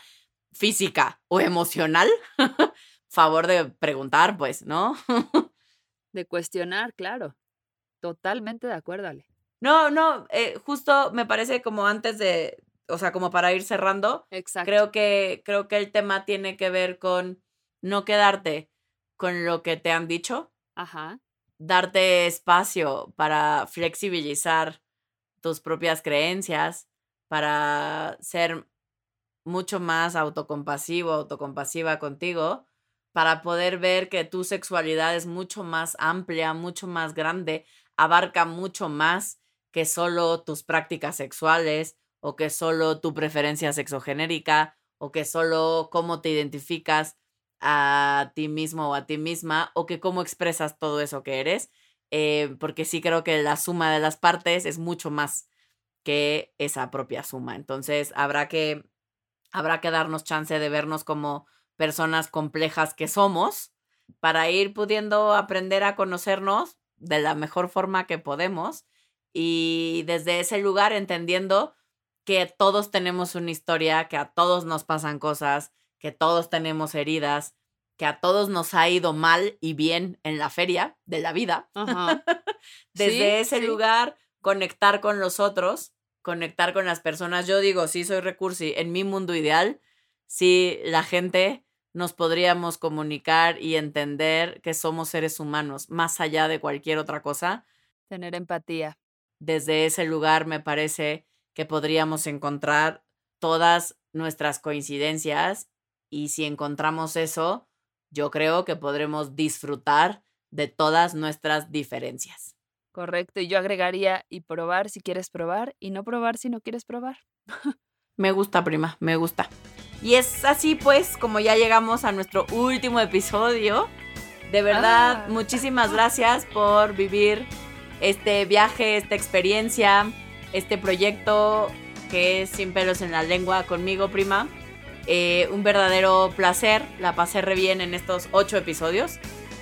física 0.52 1.22
o 1.28 1.40
emocional, 1.40 2.10
favor 3.08 3.46
de 3.46 3.66
preguntar, 3.66 4.36
pues, 4.36 4.66
¿no? 4.66 4.98
de 6.14 6.26
cuestionar, 6.26 6.96
claro. 6.96 7.36
Totalmente 8.00 8.66
de 8.66 8.74
acuerdo, 8.74 9.10
Ale. 9.10 9.28
No, 9.62 9.92
no, 9.92 10.26
eh, 10.32 10.58
justo 10.66 11.12
me 11.12 11.28
parece 11.28 11.62
como 11.62 11.86
antes 11.86 12.18
de, 12.18 12.64
o 12.88 12.98
sea, 12.98 13.12
como 13.12 13.30
para 13.30 13.54
ir 13.54 13.62
cerrando. 13.62 14.26
Exacto. 14.32 14.66
Creo 14.66 14.92
que, 14.92 15.44
creo 15.46 15.68
que 15.68 15.78
el 15.78 15.92
tema 15.92 16.26
tiene 16.26 16.58
que 16.58 16.72
ver 16.72 16.98
con 16.98 17.44
no 17.84 18.06
quedarte 18.06 18.72
con 19.18 19.46
lo 19.46 19.62
que 19.62 19.78
te 19.78 19.92
han 19.92 20.08
dicho. 20.08 20.52
Ajá. 20.74 21.20
Darte 21.60 22.26
espacio 22.26 23.14
para 23.16 23.68
flexibilizar 23.68 24.82
tus 25.42 25.60
propias 25.60 26.02
creencias, 26.02 26.88
para 27.28 28.18
ser 28.22 28.68
mucho 29.46 29.80
más 29.80 30.16
autocompasivo, 30.16 31.12
autocompasiva 31.12 32.00
contigo, 32.00 32.68
para 33.14 33.42
poder 33.42 33.80
ver 33.80 34.10
que 34.10 34.24
tu 34.26 34.44
sexualidad 34.44 35.16
es 35.16 35.26
mucho 35.26 35.64
más 35.64 35.96
amplia, 36.00 36.54
mucho 36.54 36.88
más 36.88 37.14
grande, 37.14 37.66
abarca 37.96 38.46
mucho 38.46 38.90
más 38.90 39.40
que 39.72 39.86
solo 39.86 40.44
tus 40.44 40.64
prácticas 40.64 41.16
sexuales 41.16 41.98
o 42.20 42.36
que 42.36 42.50
solo 42.50 43.00
tu 43.00 43.14
preferencia 43.14 43.74
sexogenérica 43.74 44.78
o 45.00 45.12
que 45.12 45.26
solo 45.26 45.90
cómo 45.92 46.22
te 46.22 46.30
identificas 46.30 47.18
a 47.60 48.32
ti 48.36 48.48
mismo 48.50 48.90
o 48.90 48.94
a 48.94 49.06
ti 49.06 49.18
misma 49.18 49.72
o 49.74 49.86
que 49.86 50.00
cómo 50.00 50.22
expresas 50.22 50.78
todo 50.78 51.02
eso 51.02 51.24
que 51.24 51.40
eres, 51.40 51.72
eh, 52.12 52.56
porque 52.60 52.86
sí 52.86 53.02
creo 53.02 53.24
que 53.24 53.42
la 53.42 53.58
suma 53.58 53.92
de 53.92 54.00
las 54.00 54.18
partes 54.18 54.66
es 54.66 54.78
mucho 54.80 55.12
más 55.12 55.50
que 56.04 56.54
esa 56.58 56.90
propia 56.92 57.24
suma. 57.24 57.56
Entonces 57.56 58.14
habrá 58.16 58.48
que 58.48 58.86
habrá 59.52 59.82
que 59.82 59.92
darnos 59.92 60.24
chance 60.24 60.58
de 60.60 60.70
vernos 60.70 61.04
como 61.04 61.48
personas 61.78 62.28
complejas 62.28 62.94
que 62.94 63.08
somos 63.08 63.74
para 64.20 64.50
ir 64.50 64.74
pudiendo 64.74 65.34
aprender 65.36 65.84
a 65.84 65.96
conocernos 65.96 66.78
de 66.98 67.20
la 67.20 67.36
mejor 67.36 67.70
forma 67.70 68.08
que 68.08 68.18
podemos 68.18 68.86
y 69.34 70.04
desde 70.08 70.40
ese 70.40 70.58
lugar 70.60 70.94
entendiendo 70.94 71.76
que 72.24 72.46
todos 72.46 72.92
tenemos 72.92 73.36
una 73.36 73.52
historia, 73.52 74.08
que 74.08 74.18
a 74.18 74.26
todos 74.34 74.66
nos 74.66 74.84
pasan 74.84 75.20
cosas, 75.20 75.72
que 76.00 76.12
todos 76.12 76.50
tenemos 76.50 76.96
heridas, 76.96 77.56
que 77.98 78.06
a 78.06 78.20
todos 78.20 78.50
nos 78.50 78.74
ha 78.74 78.88
ido 78.90 79.14
mal 79.14 79.58
y 79.60 79.74
bien 79.74 80.20
en 80.24 80.38
la 80.38 80.50
feria 80.50 80.98
de 81.06 81.20
la 81.20 81.34
vida. 81.34 81.70
desde 82.94 83.40
ese 83.40 83.62
lugar, 83.62 84.16
conectar 84.42 85.02
con 85.02 85.20
los 85.20 85.40
otros 85.40 85.94
conectar 86.28 86.74
con 86.74 86.84
las 86.86 87.00
personas. 87.00 87.48
Yo 87.48 87.62
digo, 87.62 87.88
sí 87.88 88.04
soy 88.04 88.20
recursi, 88.20 88.74
en 88.76 88.92
mi 88.92 89.06
mundo 89.06 89.34
ideal, 89.34 89.80
si 90.26 90.78
la 90.84 91.02
gente 91.02 91.64
nos 91.94 92.12
podríamos 92.12 92.78
comunicar 92.78 93.62
y 93.62 93.78
entender 93.78 94.60
que 94.60 94.74
somos 94.74 95.08
seres 95.08 95.40
humanos, 95.40 95.90
más 95.90 96.20
allá 96.20 96.50
de 96.50 96.60
cualquier 96.60 96.98
otra 96.98 97.22
cosa. 97.22 97.66
Tener 98.10 98.36
empatía. 98.36 99.00
Desde 99.40 99.86
ese 99.86 100.04
lugar 100.04 100.48
me 100.48 100.60
parece 100.60 101.26
que 101.54 101.66
podríamos 101.66 102.28
encontrar 102.28 103.06
todas 103.40 103.98
nuestras 104.12 104.60
coincidencias 104.60 105.70
y 106.10 106.28
si 106.28 106.44
encontramos 106.44 107.16
eso, 107.16 107.67
yo 108.10 108.32
creo 108.32 108.66
que 108.66 108.76
podremos 108.76 109.36
disfrutar 109.36 110.22
de 110.52 110.68
todas 110.68 111.14
nuestras 111.14 111.72
diferencias. 111.72 112.56
Correcto, 112.92 113.40
y 113.42 113.48
yo 113.48 113.60
agregaría 113.60 114.26
y 114.30 114.42
probar 114.42 114.90
si 114.90 115.02
quieres 115.02 115.30
probar 115.30 115.76
y 115.80 115.92
no 115.92 116.04
probar 116.04 116.38
si 116.38 116.50
no 116.50 116.62
quieres 116.62 116.84
probar. 116.86 117.18
Me 118.18 118.32
gusta, 118.32 118.64
prima, 118.64 118.98
me 119.00 119.16
gusta. 119.16 119.48
Y 120.02 120.16
es 120.16 120.44
así 120.44 120.74
pues 120.74 121.18
como 121.18 121.40
ya 121.40 121.56
llegamos 121.56 122.04
a 122.04 122.12
nuestro 122.12 122.48
último 122.52 123.00
episodio. 123.00 123.88
De 124.52 124.64
verdad, 124.64 125.26
Ah. 125.26 125.30
muchísimas 125.30 125.92
gracias 125.94 126.46
por 126.48 126.96
vivir 126.96 127.46
este 128.02 128.46
viaje, 128.46 128.98
esta 128.98 129.14
experiencia, 129.14 130.08
este 130.52 130.80
proyecto 130.80 131.68
que 132.10 132.42
es 132.42 132.50
Sin 132.50 132.74
pelos 132.74 133.02
en 133.02 133.12
la 133.12 133.22
lengua 133.22 133.64
conmigo, 133.68 134.10
prima. 134.10 134.48
Eh, 135.08 135.48
un 135.52 135.64
verdadero 135.64 136.34
placer, 136.36 136.84
la 137.00 137.16
pasé 137.16 137.42
re 137.42 137.56
bien 137.56 137.82
en 137.82 137.94
estos 137.94 138.28
ocho 138.32 138.58
episodios. 138.58 139.20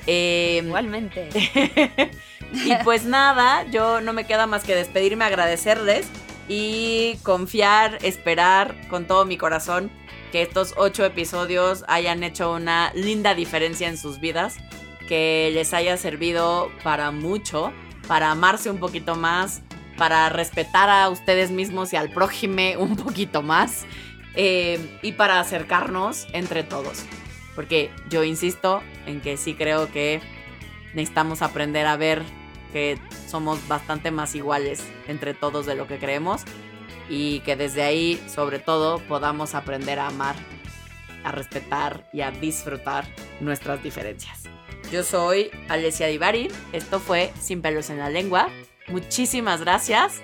Eh, 0.08 0.62
Igualmente. 0.64 1.30
y 2.54 2.76
pues 2.84 3.06
nada, 3.06 3.66
yo 3.70 4.02
no 4.02 4.12
me 4.12 4.26
queda 4.26 4.48
más 4.48 4.64
que 4.64 4.76
despedirme, 4.76 5.24
agradecerles 5.26 6.08
y 6.48 7.18
confiar, 7.24 8.00
esperar 8.02 8.76
con 8.89 9.06
todo 9.06 9.26
mi 9.26 9.38
corazón 9.38 9.91
que 10.32 10.41
estos 10.41 10.74
ocho 10.78 11.06
episodios 11.06 11.86
hayan 11.88 12.24
hecho 12.24 12.52
una 12.52 12.91
linda 12.93 13.36
diferencia 13.36 13.88
en 13.88 13.98
sus 13.98 14.20
vidas, 14.20 14.58
que 15.08 15.52
les 15.54 15.74
haya 15.74 15.98
servido 15.98 16.72
para 16.84 17.12
mucho, 17.12 17.72
para 18.08 18.32
amarse 18.32 18.70
un 18.70 18.80
poquito 18.80 19.16
más, 19.16 19.62
para 19.98 20.30
respetar 20.30 20.89
a 20.89 21.10
ustedes 21.10 21.52
mismos 21.52 21.93
y 21.93 21.96
al 21.96 22.10
prójime 22.10 22.78
un 22.78 22.96
poquito 22.96 23.41
más 23.41 23.86
eh, 24.36 24.79
y 25.01 25.13
para 25.13 25.39
acercarnos 25.39 26.27
entre 26.33 26.63
todos. 26.63 27.03
Porque 27.55 27.91
yo 28.09 28.23
insisto 28.23 28.83
en 29.05 29.21
que 29.21 29.38
sí 29.38 29.53
creo 29.53 29.91
que 29.91 30.21
necesitamos 30.93 31.41
aprender 31.41 31.86
a 31.86 31.97
ver 31.97 32.23
que 32.73 32.99
somos 33.27 33.65
bastante 33.67 34.11
más 34.11 34.36
iguales 34.36 34.83
entre 35.07 35.33
todos 35.33 35.65
de 35.65 35.75
lo 35.75 35.88
que 35.88 35.97
creemos 35.97 36.43
y 37.09 37.39
que 37.41 37.55
desde 37.55 37.83
ahí, 37.83 38.21
sobre 38.27 38.59
todo, 38.59 38.99
podamos 38.99 39.55
aprender 39.55 39.99
a 39.99 40.07
amar, 40.07 40.36
a 41.23 41.31
respetar 41.31 42.09
y 42.11 42.21
a 42.21 42.31
disfrutar 42.31 43.05
nuestras 43.39 43.81
diferencias. 43.83 44.43
Yo 44.91 45.03
soy 45.03 45.49
Alessia 45.69 46.07
Divari, 46.07 46.49
esto 46.73 46.99
fue 46.99 47.31
Sin 47.39 47.61
pelos 47.61 47.89
en 47.89 47.99
la 47.99 48.09
lengua. 48.09 48.49
Muchísimas 48.88 49.61
gracias. 49.61 50.21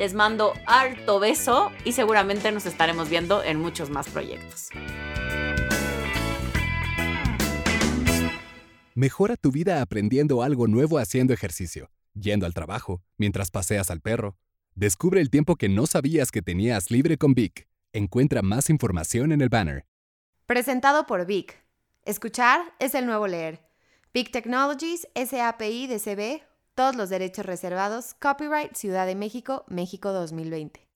Les 0.00 0.14
mando 0.14 0.54
harto 0.64 1.20
beso 1.20 1.70
y 1.84 1.92
seguramente 1.92 2.50
nos 2.52 2.64
estaremos 2.64 3.10
viendo 3.10 3.44
en 3.44 3.58
muchos 3.58 3.90
más 3.90 4.08
proyectos. 4.08 4.70
Mejora 8.94 9.36
tu 9.36 9.50
vida 9.50 9.82
aprendiendo 9.82 10.42
algo 10.42 10.68
nuevo 10.68 10.96
haciendo 10.96 11.34
ejercicio, 11.34 11.90
yendo 12.14 12.46
al 12.46 12.54
trabajo, 12.54 13.02
mientras 13.18 13.50
paseas 13.50 13.90
al 13.90 14.00
perro. 14.00 14.38
Descubre 14.74 15.20
el 15.20 15.28
tiempo 15.28 15.56
que 15.56 15.68
no 15.68 15.84
sabías 15.84 16.30
que 16.30 16.40
tenías 16.40 16.90
libre 16.90 17.18
con 17.18 17.34
Vic. 17.34 17.68
Encuentra 17.92 18.40
más 18.40 18.70
información 18.70 19.32
en 19.32 19.42
el 19.42 19.50
banner. 19.50 19.84
Presentado 20.46 21.04
por 21.06 21.26
Vic. 21.26 21.62
Escuchar 22.06 22.62
es 22.78 22.94
el 22.94 23.04
nuevo 23.04 23.26
leer. 23.26 23.60
Vic 24.14 24.30
Technologies, 24.32 25.06
SAPI 25.14 25.88
de 25.88 25.98
CB, 25.98 26.49
todos 26.74 26.96
los 26.96 27.08
derechos 27.08 27.46
reservados, 27.46 28.14
copyright 28.14 28.74
Ciudad 28.74 29.06
de 29.06 29.14
México, 29.14 29.64
México 29.68 30.12
2020. 30.12 30.89